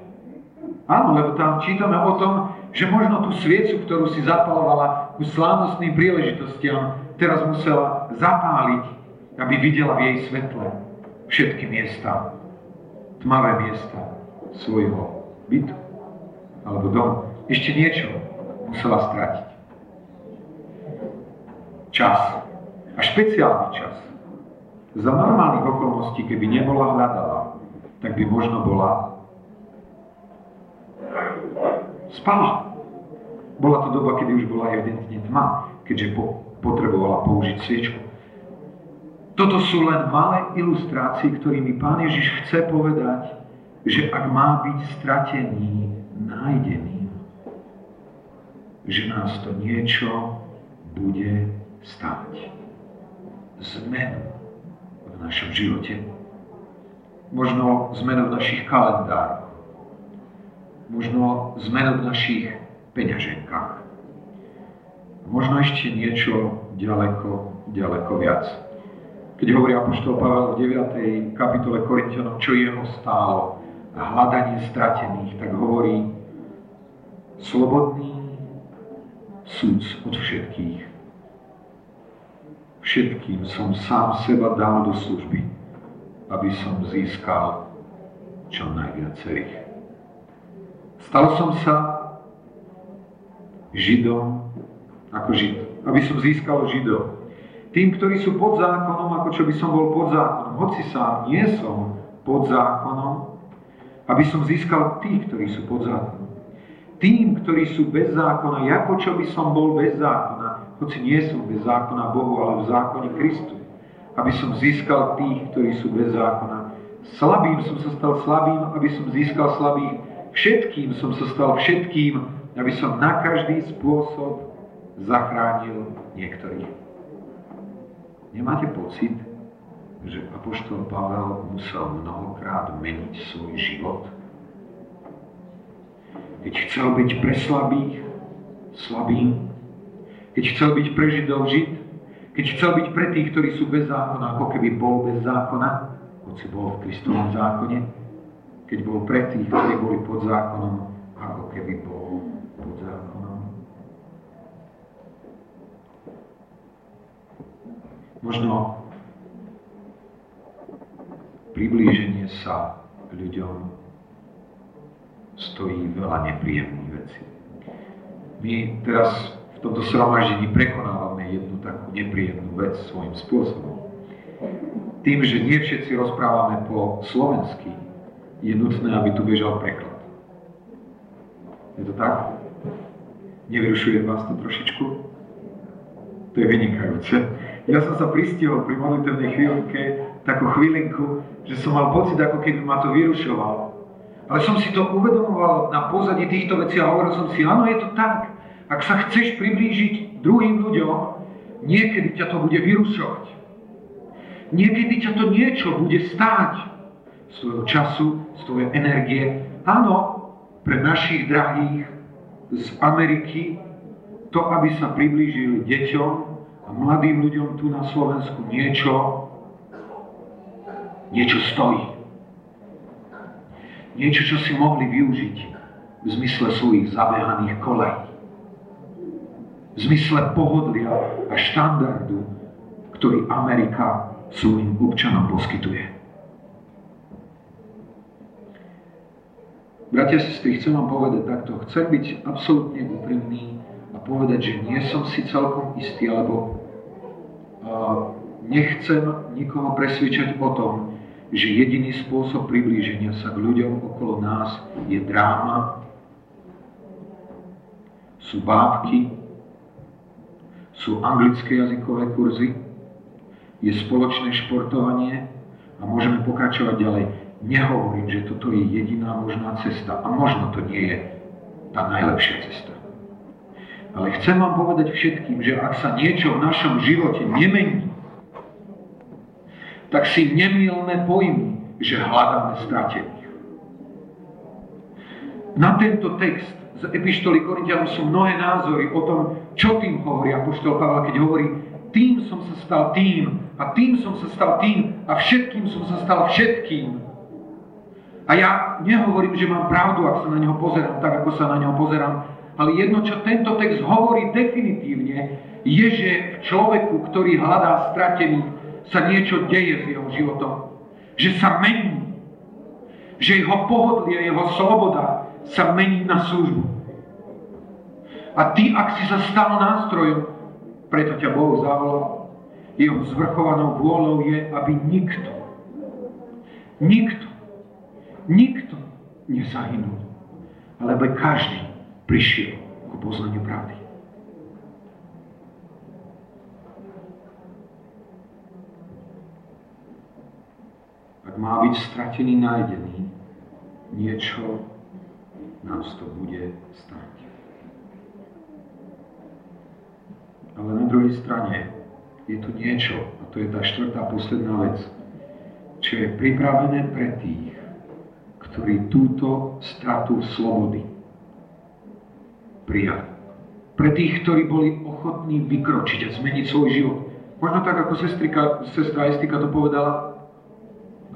Áno, 0.87 1.19
lebo 1.19 1.35
tam 1.35 1.59
čítame 1.67 1.99
o 1.99 2.15
tom, 2.15 2.55
že 2.71 2.87
možno 2.87 3.27
tú 3.27 3.31
sviecu, 3.43 3.83
ktorú 3.83 4.15
si 4.15 4.23
zapalovala 4.23 5.19
ku 5.19 5.27
slávnostným 5.27 5.91
príležitostiam, 5.99 6.95
teraz 7.19 7.43
musela 7.43 8.07
zapáliť, 8.15 8.83
aby 9.35 9.53
videla 9.59 9.99
v 9.99 10.01
jej 10.07 10.17
svetle 10.31 10.82
všetky 11.33 11.65
miesta, 11.65 12.37
tmavé 13.25 13.65
miesta 13.65 13.99
svojho 14.61 15.25
bytu 15.49 15.73
alebo 16.63 16.85
domu. 16.93 17.15
Ešte 17.49 17.73
niečo 17.73 18.07
musela 18.69 19.09
stratiť. 19.09 19.47
Čas. 21.89 22.19
A 22.93 23.01
špeciálny 23.01 23.67
čas. 23.73 23.97
Za 24.93 25.09
normálnych 25.09 25.65
okolností, 25.65 26.29
keby 26.29 26.45
nebola 26.45 26.93
hľadala, 26.93 27.39
tak 28.05 28.13
by 28.13 28.23
možno 28.29 28.61
bola 28.61 29.13
Spala. 32.13 32.77
Bola 33.57 33.89
to 33.89 33.89
doba, 33.89 34.21
kedy 34.21 34.37
už 34.37 34.45
bola 34.45 34.69
evidentne 34.69 35.17
tma, 35.25 35.65
keďže 35.89 36.13
po, 36.13 36.45
potrebovala 36.61 37.25
použiť 37.25 37.57
sviečku. 37.65 38.12
Toto 39.33 39.57
sú 39.65 39.89
len 39.89 40.13
malé 40.13 40.61
ilustrácie, 40.61 41.33
ktorými 41.41 41.81
Pán 41.81 42.05
Ježiš 42.05 42.45
chce 42.45 42.69
povedať, 42.69 43.33
že 43.83 44.13
ak 44.13 44.29
má 44.29 44.61
byť 44.61 44.77
stratený, 45.01 45.89
nájdený, 46.21 47.09
že 48.85 49.01
nás 49.09 49.41
to 49.41 49.57
niečo 49.57 50.37
bude 50.93 51.49
stať. 51.81 52.53
Zmenu 53.63 54.21
v 55.07 55.15
našom 55.23 55.49
živote. 55.55 56.03
Možno 57.33 57.95
zmenu 57.97 58.29
v 58.29 58.35
našich 58.37 58.67
kalendároch 58.67 59.43
možno 60.93 61.55
zmenu 61.57 61.97
v 61.97 62.05
našich 62.05 62.43
peňaženkách. 62.93 63.81
Možno 65.25 65.63
ešte 65.63 65.89
niečo 65.89 66.61
ďaleko, 66.77 67.65
ďaleko 67.73 68.11
viac. 68.21 68.45
Keď 69.37 69.47
hovorí 69.49 69.73
Apoštol 69.73 70.21
Pavel 70.21 70.45
v 70.53 70.59
9. 71.33 71.33
kapitole 71.33 71.81
Korintianom, 71.89 72.37
čo 72.37 72.53
jeho 72.53 72.85
stálo 73.01 73.57
a 73.97 74.01
hľadanie 74.01 74.61
stratených, 74.69 75.37
tak 75.41 75.49
hovorí 75.57 76.05
slobodný 77.41 78.13
súd 79.49 79.81
od 80.05 80.13
všetkých. 80.13 80.85
Všetkým 82.83 83.41
som 83.49 83.73
sám 83.73 84.21
seba 84.27 84.53
dal 84.53 84.85
do 84.85 84.93
služby, 84.93 85.41
aby 86.29 86.49
som 86.61 86.83
získal 86.91 87.67
čo 88.53 88.69
najviacerých. 88.69 89.65
Stal 91.09 91.25
som 91.41 91.57
sa 91.65 91.75
Židom 93.73 94.45
ako 95.09 95.29
Žid, 95.33 95.55
aby 95.89 95.99
som 96.05 96.21
získal 96.21 96.69
Židov. 96.69 97.22
Tým, 97.73 97.97
ktorí 97.97 98.21
sú 98.21 98.37
pod 98.37 98.61
zákonom, 98.61 99.21
ako 99.21 99.29
čo 99.33 99.43
by 99.49 99.53
som 99.57 99.73
bol 99.73 99.91
pod 99.97 100.13
zákonom, 100.13 100.53
hoci 100.61 100.81
sám 100.93 101.27
nie 101.27 101.45
som 101.57 101.97
pod 102.21 102.45
zákonom, 102.47 103.41
aby 104.07 104.23
som 104.29 104.45
získal 104.45 105.01
tých, 105.01 105.25
ktorí 105.27 105.47
sú 105.57 105.65
pod 105.65 105.89
zákonom. 105.89 106.29
Tým, 107.01 107.41
ktorí 107.43 107.73
sú 107.75 107.89
bez 107.89 108.13
zákona, 108.15 108.63
ako 108.63 108.91
čo 109.01 109.11
by 109.17 109.25
som 109.33 109.51
bol 109.51 109.75
bez 109.75 109.97
zákona, 109.99 110.77
hoci 110.79 110.97
nie 111.01 111.19
som 111.27 111.43
bez 111.49 111.65
zákona 111.65 112.15
Bohu, 112.15 112.39
ale 112.39 112.53
v 112.63 112.69
zákone 112.71 113.09
Kristu. 113.19 113.55
Aby 114.13 114.31
som 114.37 114.53
získal 114.61 115.17
tých, 115.17 115.49
ktorí 115.51 115.71
sú 115.81 115.89
bez 115.89 116.13
zákona. 116.13 116.71
Slabým 117.17 117.59
som 117.65 117.81
sa 117.81 117.89
stal 117.97 118.21
slabým, 118.23 118.61
aby 118.77 118.87
som 118.93 119.09
získal 119.11 119.57
slabých 119.57 119.97
Všetkým 120.33 120.97
som 120.97 121.13
sa 121.13 121.29
stal 121.29 121.61
všetkým, 121.61 122.17
aby 122.57 122.71
som 122.81 122.97
na 122.97 123.21
každý 123.21 123.69
spôsob 123.69 124.49
zachránil 125.05 125.93
niektorých. 126.17 126.82
Nemáte 128.33 128.65
pocit, 128.73 129.13
že 130.09 130.25
Apoštol 130.33 130.89
Pavel 130.89 131.53
musel 131.53 132.01
mnohokrát 132.01 132.73
meniť 132.81 133.13
svoj 133.29 133.53
život? 133.55 134.01
Keď 136.43 136.53
chcel 136.67 136.97
byť 136.97 137.09
pre 137.21 137.33
slabých, 137.39 137.93
slabým, 138.89 139.47
keď 140.33 140.43
chcel 140.49 140.69
byť 140.75 140.87
pre 140.97 141.05
Židov 141.13 141.41
Žid, 141.47 141.69
keď 142.33 142.45
chcel 142.57 142.71
byť 142.73 142.87
pre 142.91 143.05
tých, 143.13 143.27
ktorí 143.31 143.49
sú 143.61 143.69
bez 143.69 143.85
zákona, 143.85 144.25
ako 144.35 144.45
keby 144.57 144.69
bol 144.81 145.05
bez 145.05 145.21
zákona, 145.21 145.69
hoci 146.25 146.45
bol 146.49 146.75
v 146.75 146.89
Kristovom 146.89 147.29
zákone, 147.31 147.79
keď 148.65 148.79
bol 148.81 149.05
pre 149.05 149.29
tých, 149.29 149.45
ktorí 149.45 149.77
boli 149.77 149.97
pod 150.01 150.25
zákonom, 150.25 150.89
ako 151.21 151.43
keby 151.53 151.85
bol 151.85 152.25
pod 152.57 152.75
zákonom. 152.81 153.22
Možno 158.23 158.79
priblíženie 161.51 162.31
sa 162.41 162.79
ľuďom 163.11 163.67
stojí 165.35 165.91
veľa 165.91 166.31
nepríjemných 166.31 166.89
vecí. 167.03 167.21
My 168.39 168.79
teraz 168.87 169.11
v 169.55 169.57
tomto 169.59 169.83
sromaždení 169.91 170.47
prekonávame 170.55 171.35
jednu 171.35 171.59
takú 171.59 171.91
nepríjemnú 171.91 172.55
vec 172.55 172.79
svojím 172.87 173.15
spôsobom. 173.27 173.91
Tým, 175.03 175.19
že 175.27 175.43
nie 175.43 175.59
všetci 175.59 175.91
rozprávame 175.99 176.63
po 176.71 177.03
slovensky, 177.11 177.75
je 178.39 178.55
nutné, 178.55 178.87
aby 178.91 179.11
tu 179.15 179.23
bežal 179.23 179.59
preklad. 179.59 179.99
Je 181.75 181.83
to 181.87 181.93
tak? 181.95 182.39
Nevyrušuje 183.51 184.03
vás 184.07 184.23
to 184.31 184.33
trošičku? 184.39 184.85
To 186.33 186.35
je 186.39 186.47
vynikajúce. 186.47 187.15
Ja 187.63 187.79
som 187.79 187.95
sa 187.95 188.11
pristihol 188.11 188.67
pri 188.67 188.75
modlitevnej 188.75 189.29
chvíľke 189.39 189.81
takú 190.27 190.51
chvíľinku, 190.51 191.23
že 191.47 191.55
som 191.63 191.79
mal 191.79 191.95
pocit, 191.95 192.19
ako 192.19 192.43
keby 192.43 192.59
ma 192.59 192.83
to 192.83 192.91
vyrušovalo. 192.91 193.71
Ale 194.27 194.39
som 194.43 194.59
si 194.59 194.71
to 194.75 194.83
uvedomoval 194.83 195.71
na 195.71 195.87
pozadí 195.87 196.27
týchto 196.27 196.59
vecí 196.59 196.79
a 196.79 196.91
hovoril 196.91 197.15
som 197.15 197.27
si, 197.31 197.47
áno, 197.47 197.63
je 197.63 197.79
to 197.79 197.87
tak. 197.95 198.35
Ak 198.67 198.83
sa 198.83 199.07
chceš 199.07 199.39
priblížiť 199.39 200.23
druhým 200.23 200.59
ľuďom, 200.59 200.95
niekedy 201.63 202.19
ťa 202.19 202.35
to 202.35 202.37
bude 202.43 202.55
vyrušovať. 202.59 203.23
Niekedy 204.51 204.93
ťa 204.99 205.11
to 205.15 205.23
niečo 205.31 205.67
bude 205.79 205.99
stáť 206.11 206.67
svojho 207.39 207.63
času, 207.63 208.07
svojej 208.43 208.75
energie. 208.75 209.47
Áno, 209.63 210.19
pre 210.67 210.83
našich 210.83 211.31
drahých 211.31 211.87
z 212.51 212.67
Ameriky, 212.83 213.55
to, 214.35 214.39
aby 214.51 214.75
sa 214.79 214.91
priblížili 214.91 215.63
deťom 215.63 216.32
mladým 216.73 217.21
ľuďom 217.21 217.47
tu 217.61 217.69
na 217.69 217.85
Slovensku 217.93 218.49
niečo, 218.49 218.93
niečo 221.13 221.39
stojí. 221.53 221.93
Niečo, 223.93 224.25
čo 224.25 224.37
si 224.41 224.57
mohli 224.57 224.89
využiť 224.89 225.37
v 226.03 226.07
zmysle 226.09 226.49
svojich 226.57 226.97
zabehaných 226.97 227.61
kolejí. 227.61 228.09
V 229.73 229.79
zmysle 229.89 230.33
pohodlia 230.33 230.89
a 231.29 231.33
štandardu, 231.37 232.25
ktorý 232.97 233.25
Amerika 233.29 234.13
svojim 234.33 234.77
občanom 234.81 235.29
poskytuje. 235.29 235.93
Bratia, 239.93 240.25
sestry, 240.25 240.57
chcem 240.57 240.73
vám 240.73 240.89
povedať 240.89 241.21
takto. 241.29 241.61
Chcem 241.69 241.85
byť 241.85 242.05
absolútne 242.25 242.81
úprimný 242.97 243.61
a 243.93 244.01
povedať, 244.01 244.41
že 244.41 244.53
nie 244.65 244.81
som 244.89 245.05
si 245.05 245.21
celkom 245.29 245.77
istý, 245.77 246.09
alebo 246.09 246.62
nechcem 248.47 249.03
nikoho 249.35 249.75
presvedčať 249.75 250.35
o 250.39 250.49
tom, 250.55 250.73
že 251.33 251.49
jediný 251.49 251.95
spôsob 252.05 252.45
priblíženia 252.45 253.17
sa 253.23 253.33
k 253.33 253.41
ľuďom 253.41 253.81
okolo 253.81 254.21
nás 254.21 254.61
je 254.85 255.01
dráma, 255.01 255.81
sú 258.21 258.43
bábky, 258.43 259.09
sú 260.77 261.01
anglické 261.01 261.57
jazykové 261.57 262.13
kurzy, 262.13 262.53
je 263.63 263.71
spoločné 263.87 264.35
športovanie 264.45 265.25
a 265.79 265.83
môžeme 265.87 266.21
pokračovať 266.27 266.75
ďalej 266.77 267.05
nehovorím, 267.43 268.07
že 268.11 268.27
toto 268.27 268.51
je 268.51 268.63
jediná 268.63 269.19
možná 269.19 269.59
cesta 269.63 269.99
a 269.99 270.07
možno 270.07 270.51
to 270.55 270.63
nie 270.67 270.95
je 270.95 270.97
tá 271.75 271.87
najlepšia 271.91 272.47
cesta. 272.47 272.82
Ale 273.93 274.09
chcem 274.17 274.41
vám 274.41 274.57
povedať 274.57 274.89
všetkým, 274.89 275.45
že 275.45 275.53
ak 275.53 275.77
sa 275.77 275.93
niečo 275.93 276.33
v 276.33 276.43
našom 276.43 276.81
živote 276.81 277.21
nemení, 277.29 277.93
tak 279.93 280.09
si 280.09 280.33
nemilné 280.33 281.05
pojmy, 281.05 281.77
že 281.77 282.01
hľadáme 282.01 282.65
stratených. 282.65 283.23
Na 285.53 285.77
tento 285.77 286.17
text 286.17 286.49
z 286.81 286.89
Epištoly 286.89 287.45
Korintianom 287.45 287.85
sú 287.93 288.01
mnohé 288.09 288.33
názory 288.41 288.89
o 288.89 288.99
tom, 289.05 289.19
čo 289.53 289.77
tým 289.77 290.01
hovorí 290.01 290.33
Apoštol 290.33 290.81
Pavel, 290.81 291.13
keď 291.13 291.15
hovorí, 291.21 291.45
tým 291.93 292.25
som 292.25 292.41
sa 292.49 292.55
stal 292.65 292.83
tým 292.97 293.37
a 293.61 293.69
tým 293.77 294.01
som 294.01 294.17
sa 294.17 294.27
stal 294.33 294.57
tým 294.57 295.05
a 295.05 295.21
všetkým 295.21 295.69
som 295.69 295.85
sa 295.85 296.01
stal 296.01 296.33
všetkým. 296.33 296.97
A 298.25 298.33
ja 298.33 298.49
nehovorím, 298.81 299.37
že 299.37 299.45
mám 299.45 299.69
pravdu, 299.69 300.09
ak 300.09 300.25
sa 300.25 300.33
na 300.33 300.41
neho 300.41 300.57
pozerám, 300.57 300.97
tak 301.05 301.21
ako 301.21 301.29
sa 301.37 301.45
na 301.53 301.61
neho 301.61 301.77
pozerám, 301.77 302.32
ale 302.57 302.77
jedno, 302.77 303.01
čo 303.01 303.21
tento 303.25 303.57
text 303.57 303.81
hovorí 303.81 304.29
definitívne, 304.33 305.41
je, 305.63 305.87
že 305.89 306.09
v 306.11 306.35
človeku, 306.43 307.09
ktorý 307.09 307.39
hľadá 307.39 307.95
stratený, 307.95 308.43
sa 308.91 309.07
niečo 309.07 309.47
deje 309.47 309.79
s 309.79 309.85
jeho 309.95 310.07
životom. 310.11 310.75
Že 311.15 311.29
sa 311.39 311.63
mení. 311.63 312.19
Že 313.23 313.47
jeho 313.47 313.57
pohodlie, 313.71 314.19
jeho 314.27 314.43
sloboda 314.59 315.31
sa 315.55 315.71
mení 315.71 316.03
na 316.03 316.19
službu. 316.27 316.63
A 318.35 318.51
ty, 318.57 318.75
ak 318.75 318.99
si 318.99 319.03
sa 319.07 319.23
stal 319.31 319.55
nástrojom, 319.55 320.27
preto 320.91 321.15
ťa 321.15 321.29
Boh 321.31 321.63
zavolal, 321.63 322.33
jeho 322.75 323.05
zvrchovanou 323.13 323.77
vôľou 323.79 324.25
je, 324.25 324.49
aby 324.49 324.73
nikto, 324.89 325.31
nikto 326.81 327.33
nikto 328.27 328.75
nezahynul, 329.27 329.99
ale 330.79 330.95
každý 331.15 331.62
prišiel 332.05 332.59
k 332.59 332.91
poznaniu 332.99 333.41
pravdy. 333.41 333.75
Ak 341.23 341.35
má 341.39 341.65
byť 341.65 341.73
stratený, 341.89 342.37
nájdený, 342.37 343.09
niečo 343.95 344.61
nás 345.63 345.87
to 345.97 346.05
bude 346.19 346.53
stať. 346.85 347.11
Ale 350.53 350.69
na 350.77 350.85
druhej 350.85 351.17
strane 351.23 351.73
je 352.29 352.37
tu 352.37 352.53
niečo, 352.53 352.93
a 352.93 353.23
to 353.33 353.41
je 353.41 353.47
tá 353.49 353.65
štvrtá 353.65 354.05
posledná 354.13 354.53
vec, 354.69 354.77
čo 355.81 355.97
je 355.97 356.07
pripravené 356.19 356.93
pre 356.93 357.17
tých, 357.17 357.57
ktorí 358.45 358.93
túto 358.93 359.57
stratu 359.59 360.21
slobody 360.37 360.92
prijali. 362.73 363.05
Pre 363.77 363.89
tých, 363.93 364.25
ktorí 364.25 364.49
boli 364.49 364.81
ochotní 364.81 365.45
vykročiť 365.45 366.09
a 366.09 366.13
zmeniť 366.17 366.45
svoj 366.49 366.67
život. 366.73 366.99
Možno 367.37 367.61
tak, 367.61 367.77
ako 367.85 367.93
sestrika, 368.01 368.65
sestra 368.73 369.13
Estika 369.13 369.37
to 369.37 369.53
povedala, 369.53 370.17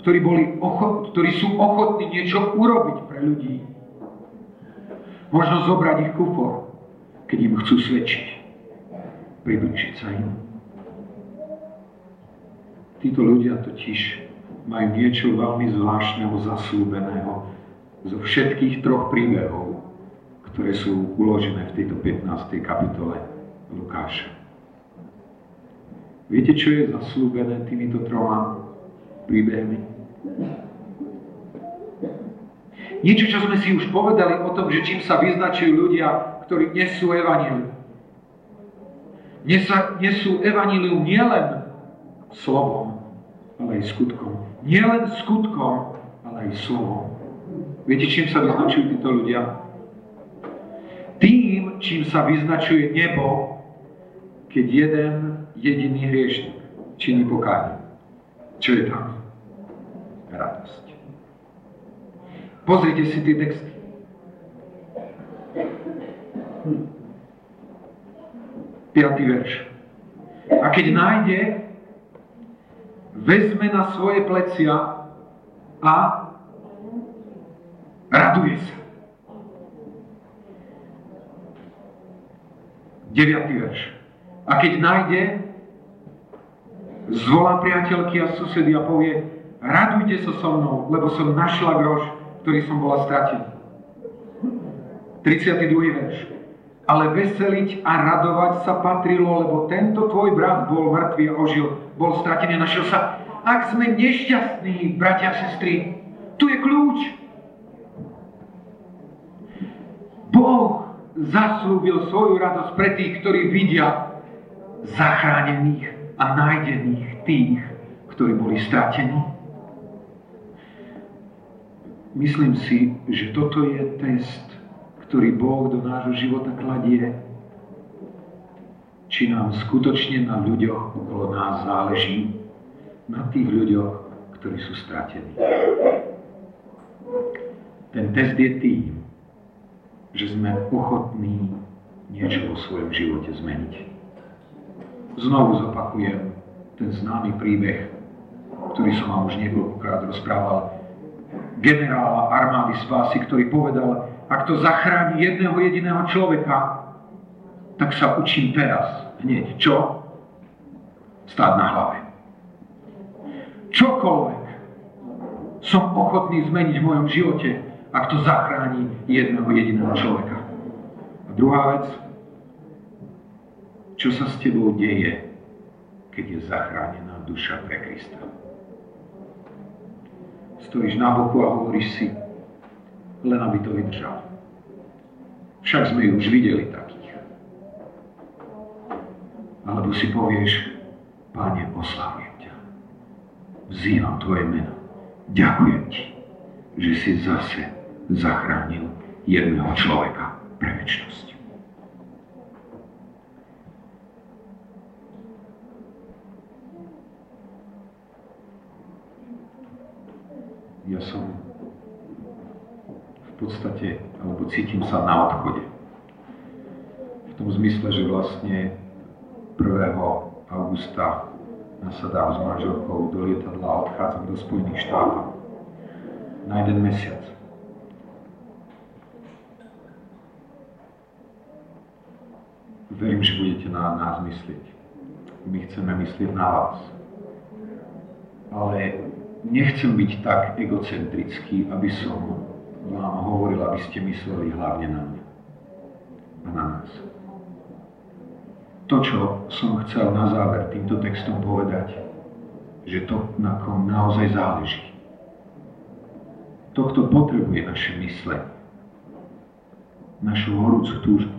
ktorí, 0.05 0.21
boli 0.21 0.43
ochot, 0.61 1.17
ktorí 1.17 1.33
sú 1.41 1.57
ochotní 1.57 2.13
niečo 2.13 2.53
urobiť 2.53 2.97
pre 3.09 3.19
ľudí. 3.25 3.55
Možno 5.33 5.65
zobrať 5.65 5.97
ich 6.05 6.13
kufor, 6.13 6.77
keď 7.25 7.39
im 7.41 7.53
chcú 7.65 7.75
svedčiť. 7.81 8.25
Približiť 9.43 9.93
sa 9.97 10.07
im. 10.13 10.29
Títo 13.01 13.21
ľudia 13.21 13.61
totiž 13.65 14.29
majú 14.67 14.87
niečo 14.95 15.35
veľmi 15.35 15.73
zvláštneho, 15.75 16.33
zaslúbeného 16.43 17.33
zo 18.07 18.17
všetkých 18.23 18.83
troch 18.83 19.11
príbehov, 19.11 19.66
ktoré 20.57 20.73
sú 20.73 21.13
uložené 21.21 21.69
v 21.69 21.75
tejto 21.77 22.01
15. 22.01 22.65
kapitole 22.65 23.21
Lukáša. 23.69 24.25
Viete, 26.33 26.57
čo 26.57 26.73
je 26.73 26.89
zaslúbené 26.97 27.61
týmito 27.69 28.01
troma 28.09 28.65
príbehmi? 29.29 29.77
Niečo, 33.05 33.29
čo 33.29 33.37
sme 33.45 33.61
si 33.61 33.69
už 33.77 33.85
povedali 33.93 34.33
o 34.41 34.49
tom, 34.57 34.73
že 34.73 34.81
čím 34.81 35.05
sa 35.05 35.21
vyznačujú 35.21 35.77
ľudia, 35.77 36.41
ktorí 36.49 36.73
nesú 36.73 37.13
evanílium. 37.13 37.77
Nesú 40.01 40.41
evanílium 40.41 41.05
nielen 41.05 41.69
slovom, 42.33 42.97
ale 43.61 43.77
aj 43.77 43.93
skutkom. 43.93 44.41
Nielen 44.65 45.05
skutkom, 45.21 46.01
ale 46.25 46.49
aj 46.49 46.65
slovom. 46.65 47.13
Viete, 47.85 48.09
čím 48.09 48.25
sa 48.33 48.41
vyznačujú 48.41 48.97
títo 48.97 49.21
ľudia? 49.21 49.66
Tým, 51.17 51.81
čím 51.81 52.05
sa 52.05 52.25
vyznačuje 52.25 52.93
nebo, 52.93 53.57
keď 54.53 54.65
jeden 54.65 55.13
jediný 55.57 56.01
hriešnik 56.09 56.57
činí 56.97 57.25
pokánie. 57.25 57.77
Čo 58.57 58.73
je 58.73 58.83
tam? 58.89 59.21
Radosť. 60.33 60.85
Pozrite 62.65 63.03
si 63.13 63.17
tie 63.21 63.35
texty. 63.37 63.71
Piatý 68.97 69.23
verš. 69.29 69.51
A 70.51 70.67
keď 70.73 70.85
nájde 70.89 71.39
vezme 73.13 73.67
na 73.69 73.93
svoje 73.93 74.25
plecia 74.25 74.73
a 75.85 75.95
raduje 78.09 78.57
sa. 78.57 78.77
9. 83.17 83.49
verš. 83.49 83.81
A 84.45 84.61
keď 84.61 84.73
nájde, 84.77 85.21
zvolá 87.25 87.57
priateľky 87.65 88.21
a 88.21 88.37
susedy 88.37 88.77
a 88.77 88.85
povie, 88.85 89.25
radujte 89.57 90.21
sa 90.21 90.37
so 90.37 90.49
mnou, 90.53 90.85
lebo 90.93 91.09
som 91.17 91.33
našla 91.33 91.81
groš, 91.81 92.03
ktorý 92.45 92.59
som 92.69 92.77
bola 92.77 93.09
stratený. 93.09 93.49
32. 95.25 95.97
verš. 95.97 96.17
Ale 96.87 97.11
veseliť 97.11 97.83
a 97.83 97.91
radovať 97.99 98.53
sa 98.63 98.79
patrilo, 98.85 99.43
lebo 99.43 99.55
tento 99.65 100.07
tvoj 100.07 100.37
brat 100.37 100.69
bol 100.71 100.93
mŕtvý 100.93 101.25
a 101.27 101.37
ožil, 101.41 101.67
bol 101.97 102.21
stratený 102.21 102.61
a 102.61 102.63
našiel 102.63 102.85
sa. 102.87 103.19
Ak 103.43 103.73
sme 103.73 103.97
nešťastní, 103.97 104.95
bratia 104.95 105.33
a 105.33 105.39
sestry, 105.41 105.99
tu 106.37 106.47
je 106.47 106.57
kľúč. 106.61 106.99
Boh 110.31 110.86
zaslúbil 111.17 112.09
svoju 112.13 112.37
radosť 112.37 112.71
pre 112.77 112.89
tých, 112.93 113.13
ktorí 113.21 113.49
vidia 113.49 114.13
zachránených 114.93 116.15
a 116.21 116.25
nájdených 116.37 117.05
tých, 117.25 117.61
ktorí 118.13 118.37
boli 118.37 118.61
stratení. 118.65 119.17
Myslím 122.17 122.57
si, 122.65 122.97
že 123.09 123.33
toto 123.33 123.61
je 123.65 123.97
test 124.01 124.47
ktorý 125.07 125.39
Boh 125.39 125.71
do 125.71 125.79
nášho 125.79 126.19
života 126.19 126.51
kladie, 126.59 127.15
či 129.07 129.31
nám 129.31 129.55
skutočne 129.55 130.27
na 130.27 130.43
ľuďoch 130.43 130.99
okolo 130.99 131.31
nás 131.31 131.63
záleží, 131.63 132.35
na 133.07 133.23
tých 133.31 133.47
ľuďoch, 133.47 134.03
ktorí 134.35 134.59
sú 134.67 134.73
stratení. 134.83 135.31
Ten 137.95 138.11
test 138.11 138.35
je 138.35 138.51
tým, 138.59 138.96
že 140.17 140.33
sme 140.33 140.49
ochotní 140.73 141.53
niečo 142.09 142.49
vo 142.49 142.57
svojom 142.65 142.89
živote 142.89 143.29
zmeniť. 143.37 143.73
Znovu 145.21 145.61
zopakujem 145.61 146.33
ten 146.81 146.89
známy 146.89 147.37
príbeh, 147.37 147.93
ktorý 148.73 148.91
som 148.97 149.07
vám 149.13 149.23
už 149.29 149.35
niekoľkokrát 149.37 150.09
rozprával, 150.09 150.73
generála 151.61 152.33
armády 152.33 152.81
spásy, 152.85 153.21
ktorý 153.29 153.49
povedal, 153.53 154.09
ak 154.29 154.49
to 154.49 154.57
zachráni 154.61 155.21
jedného 155.21 155.57
jediného 155.61 156.01
človeka, 156.09 156.89
tak 157.77 157.93
sa 157.93 158.17
učím 158.17 158.57
teraz 158.57 159.13
hneď. 159.21 159.57
Čo? 159.61 160.01
Stáť 161.29 161.53
na 161.61 161.67
hlave. 161.69 161.97
Čokoľvek 163.69 164.43
som 165.61 165.93
ochotný 165.93 166.47
zmeniť 166.49 166.75
v 166.81 166.85
mojom 166.87 167.07
živote, 167.11 167.66
ak 167.91 168.03
to 168.11 168.19
zachráni 168.23 168.91
jedného 169.07 169.47
jediného 169.51 169.93
človeka. 169.95 170.37
A 171.27 171.29
druhá 171.39 171.61
vec, 171.77 171.85
čo 173.95 174.11
sa 174.13 174.27
s 174.27 174.35
tebou 174.43 174.75
deje, 174.75 175.23
keď 176.11 176.25
je 176.27 176.39
zachránená 176.49 177.15
duša 177.29 177.61
pre 177.65 177.77
Krista. 177.81 178.19
Stojíš 180.67 180.99
na 180.99 181.15
boku 181.15 181.45
a 181.45 181.53
hovoríš 181.53 181.87
si, 181.95 182.07
len 183.23 183.39
aby 183.39 183.57
to 183.63 183.71
vydržal. 183.71 184.25
Však 185.63 185.93
sme 185.93 186.05
ju 186.05 186.11
už 186.19 186.27
videli 186.27 186.67
takých. 186.69 187.21
Alebo 189.67 189.91
si 189.95 190.11
povieš, 190.11 190.79
Pane, 191.37 191.69
oslavujem 191.77 192.33
ťa. 192.41 192.53
Vzývam 193.69 194.17
Tvoje 194.17 194.43
meno. 194.49 194.73
Ďakujem 195.37 195.81
Ti, 195.93 196.03
že 196.81 196.91
si 196.97 197.11
zase 197.21 197.76
zachránil 198.11 198.87
jedného 199.27 199.71
človeka 199.75 200.39
pre 200.59 200.71
väčšnosť. 200.83 201.27
Ja 210.87 211.03
som 211.03 211.47
podstate, 213.37 214.01
alebo 214.17 214.49
cítim 214.49 214.81
sa 214.89 215.05
na 215.05 215.29
odchode. 215.29 215.63
V 217.29 217.33
tom 217.37 217.53
zmysle, 217.53 217.87
že 217.93 218.03
vlastne 218.09 218.57
1. 219.61 219.93
augusta 220.49 221.29
nasadám 221.85 222.33
s 222.33 222.37
manželkou 222.41 223.13
do 223.13 223.19
lietadla 223.29 223.67
a 223.69 223.79
odchádzam 223.85 224.23
do 224.25 224.35
Spojených 224.41 224.81
štátov 224.89 225.37
na 226.49 226.65
jeden 226.65 226.81
mesiac. 226.81 227.36
Verím, 232.97 233.21
že 233.21 233.37
budete 233.37 233.69
na 233.69 233.93
nás 233.93 234.17
myslieť. 234.25 234.63
My 235.45 235.57
chceme 235.69 235.91
myslieť 236.01 236.33
na 236.33 236.47
vás. 236.49 236.77
Ale 238.49 239.05
nechcem 239.45 239.93
byť 239.93 240.11
tak 240.25 240.57
egocentrický, 240.57 241.69
aby 241.69 241.89
som 242.01 242.41
vám 242.89 243.17
hovoril, 243.21 243.61
aby 243.69 243.79
ste 243.85 244.01
mysleli 244.01 244.49
hlavne 244.49 244.87
na 244.89 245.01
mňa 245.13 245.23
a 246.47 246.49
na 246.49 246.63
nás. 246.73 246.91
To, 248.87 249.03
čo 249.03 249.45
som 249.51 249.83
chcel 249.85 250.15
na 250.15 250.31
záver 250.31 250.71
týmto 250.71 250.97
textom 251.03 251.43
povedať, 251.43 251.91
že 252.87 253.03
to, 253.05 253.29
na 253.35 253.59
kom 253.61 253.83
naozaj 253.85 254.31
záleží. 254.31 254.95
To, 256.73 256.87
kto 256.87 257.11
potrebuje 257.11 257.61
naše 257.67 257.91
mysle, 257.99 258.47
našu 260.23 260.55
horúcu 260.55 260.93
túžbu. 261.03 261.36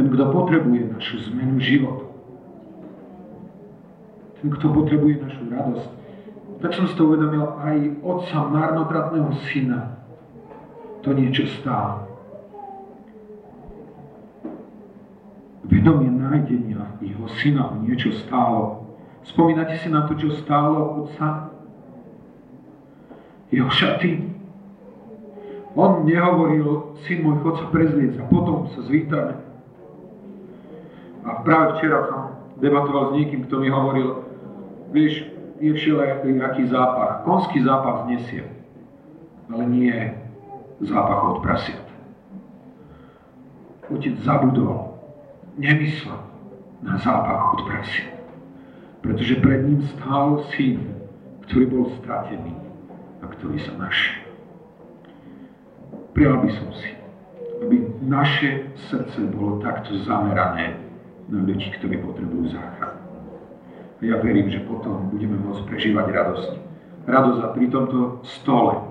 Ten, 0.00 0.08
kto 0.08 0.32
potrebuje 0.32 0.96
našu 0.96 1.20
zmenu 1.28 1.60
života. 1.60 2.08
Ten, 4.40 4.48
kto 4.48 4.72
potrebuje 4.72 5.28
našu 5.28 5.44
radosť, 5.44 5.88
tak 6.64 6.72
som 6.72 6.88
si 6.88 6.96
to 6.96 7.04
uvedomil, 7.04 7.44
aj 7.60 8.00
otca 8.00 8.48
marnotratného 8.48 9.28
syna 9.52 10.00
to 11.04 11.12
niečo 11.12 11.44
stálo. 11.60 12.08
Vedomie 15.68 16.08
nájdenia 16.08 16.96
jeho 17.04 17.28
syna 17.36 17.76
niečo 17.84 18.16
stálo. 18.24 18.88
Spomínate 19.28 19.76
si 19.84 19.92
na 19.92 20.08
to, 20.08 20.16
čo 20.16 20.32
stálo 20.40 21.04
otca? 21.04 21.52
Jeho 23.52 23.68
šaty. 23.68 24.32
On 25.76 26.08
nehovoril, 26.08 26.96
syn 27.04 27.20
môj, 27.20 27.44
chod 27.44 27.60
sa 27.60 27.68
prezliec 27.68 28.16
a 28.16 28.24
potom 28.24 28.64
sa 28.72 28.80
zvítame. 28.88 29.49
A 31.24 31.44
práve 31.44 31.76
včera 31.76 32.08
som 32.08 32.20
debatoval 32.60 33.12
s 33.12 33.16
niekým, 33.20 33.44
kto 33.44 33.60
mi 33.60 33.68
hovoril, 33.68 34.24
vieš, 34.92 35.28
je 35.60 35.70
všelijaký 35.76 36.72
zápach. 36.72 37.20
Konský 37.28 37.60
zápach 37.60 38.08
znesie, 38.08 38.48
ale 39.52 39.64
nie 39.68 39.96
zápach 40.80 41.36
od 41.36 41.38
prasiat. 41.44 41.84
Otec 43.90 44.16
zabudol, 44.24 44.96
nemyslel 45.60 46.16
na 46.80 46.96
zápach 46.96 47.60
od 47.60 47.60
prasiat, 47.68 48.16
pretože 49.04 49.36
pred 49.44 49.60
ním 49.68 49.84
stál 49.92 50.40
syn, 50.56 50.96
ktorý 51.44 51.64
bol 51.68 51.84
stratený 52.00 52.56
a 53.20 53.28
ktorý 53.28 53.60
sa 53.60 53.76
našiel. 53.76 54.24
Prijal 56.16 56.40
by 56.40 56.50
som 56.56 56.68
si, 56.80 56.90
aby 57.60 57.76
naše 58.00 58.72
srdce 58.88 59.28
bolo 59.28 59.60
takto 59.60 59.92
zamerané 60.06 60.89
na 61.30 61.46
ľudí, 61.46 61.70
ktorí 61.78 62.02
potrebujú 62.02 62.50
záchranu 62.52 63.10
ja 64.00 64.16
verím, 64.16 64.48
že 64.48 64.64
potom 64.64 65.12
budeme 65.12 65.36
môcť 65.36 65.68
prežívať 65.68 66.06
radosť. 66.08 66.50
Radosť 67.04 67.40
a 67.44 67.48
pri 67.52 67.66
tomto 67.68 68.24
stole 68.24 68.88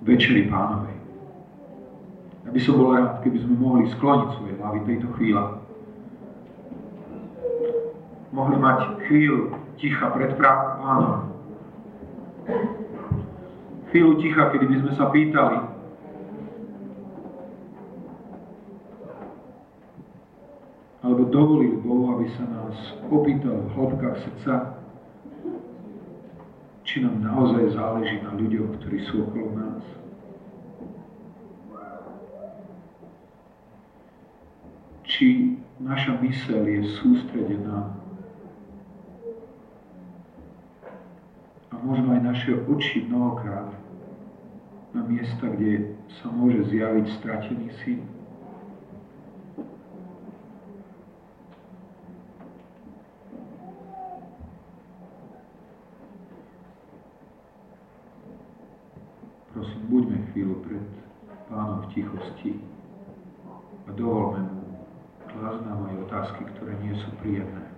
Večeri 0.00 0.48
pánovej. 0.48 0.96
Ja 2.48 2.50
by 2.56 2.60
som 2.64 2.80
bol 2.80 2.96
rád, 2.96 3.20
keby 3.20 3.36
sme 3.44 3.54
mohli 3.60 3.84
skloniť 3.92 4.28
svoje 4.32 4.54
hlavy 4.56 4.78
tejto 4.88 5.12
chvíle. 5.18 5.42
Mohli 8.32 8.56
mať 8.56 8.78
chvíľu 9.04 9.60
ticha 9.76 10.08
pred 10.08 10.32
pánom. 10.40 11.34
Chvíľu 13.92 14.12
ticha, 14.24 14.48
kedy 14.54 14.64
by 14.70 14.76
sme 14.86 14.92
sa 14.96 15.04
pýtali, 15.12 15.58
alebo 21.20 21.36
dovolil 21.36 21.76
Bohu, 21.84 22.16
aby 22.16 22.32
sa 22.32 22.48
nás 22.48 22.96
opýtal 23.12 23.60
v 23.60 23.72
hĺbkach 23.76 24.16
srdca, 24.24 24.80
či 26.80 27.04
nám 27.04 27.20
naozaj 27.20 27.76
záleží 27.76 28.24
na 28.24 28.32
ľuďoch, 28.40 28.80
ktorí 28.80 29.04
sú 29.04 29.28
okolo 29.28 29.52
nás. 29.52 29.84
Či 35.04 35.60
naša 35.76 36.16
myseľ 36.24 36.62
je 36.64 36.80
sústredená 37.04 37.92
a 41.68 41.74
možno 41.84 42.16
aj 42.16 42.20
naše 42.32 42.56
oči 42.64 43.04
mnohokrát 43.04 43.76
na 44.96 45.04
miesta, 45.04 45.52
kde 45.52 46.00
sa 46.16 46.32
môže 46.32 46.64
zjaviť 46.72 47.06
stratený 47.20 47.68
syn. 47.84 48.08
prosím, 59.60 59.80
buďme 59.88 60.19
chvíľu 60.30 60.54
pred 60.66 60.84
pánom 61.50 61.86
v 61.86 61.90
tichosti 61.94 62.52
a 63.86 63.90
dovolme 63.94 64.46
mu 64.46 64.62
klásť 65.30 65.62
nám 65.66 65.80
aj 65.90 65.96
otázky, 66.10 66.42
ktoré 66.54 66.72
nie 66.82 66.94
sú 66.98 67.10
príjemné. 67.22 67.69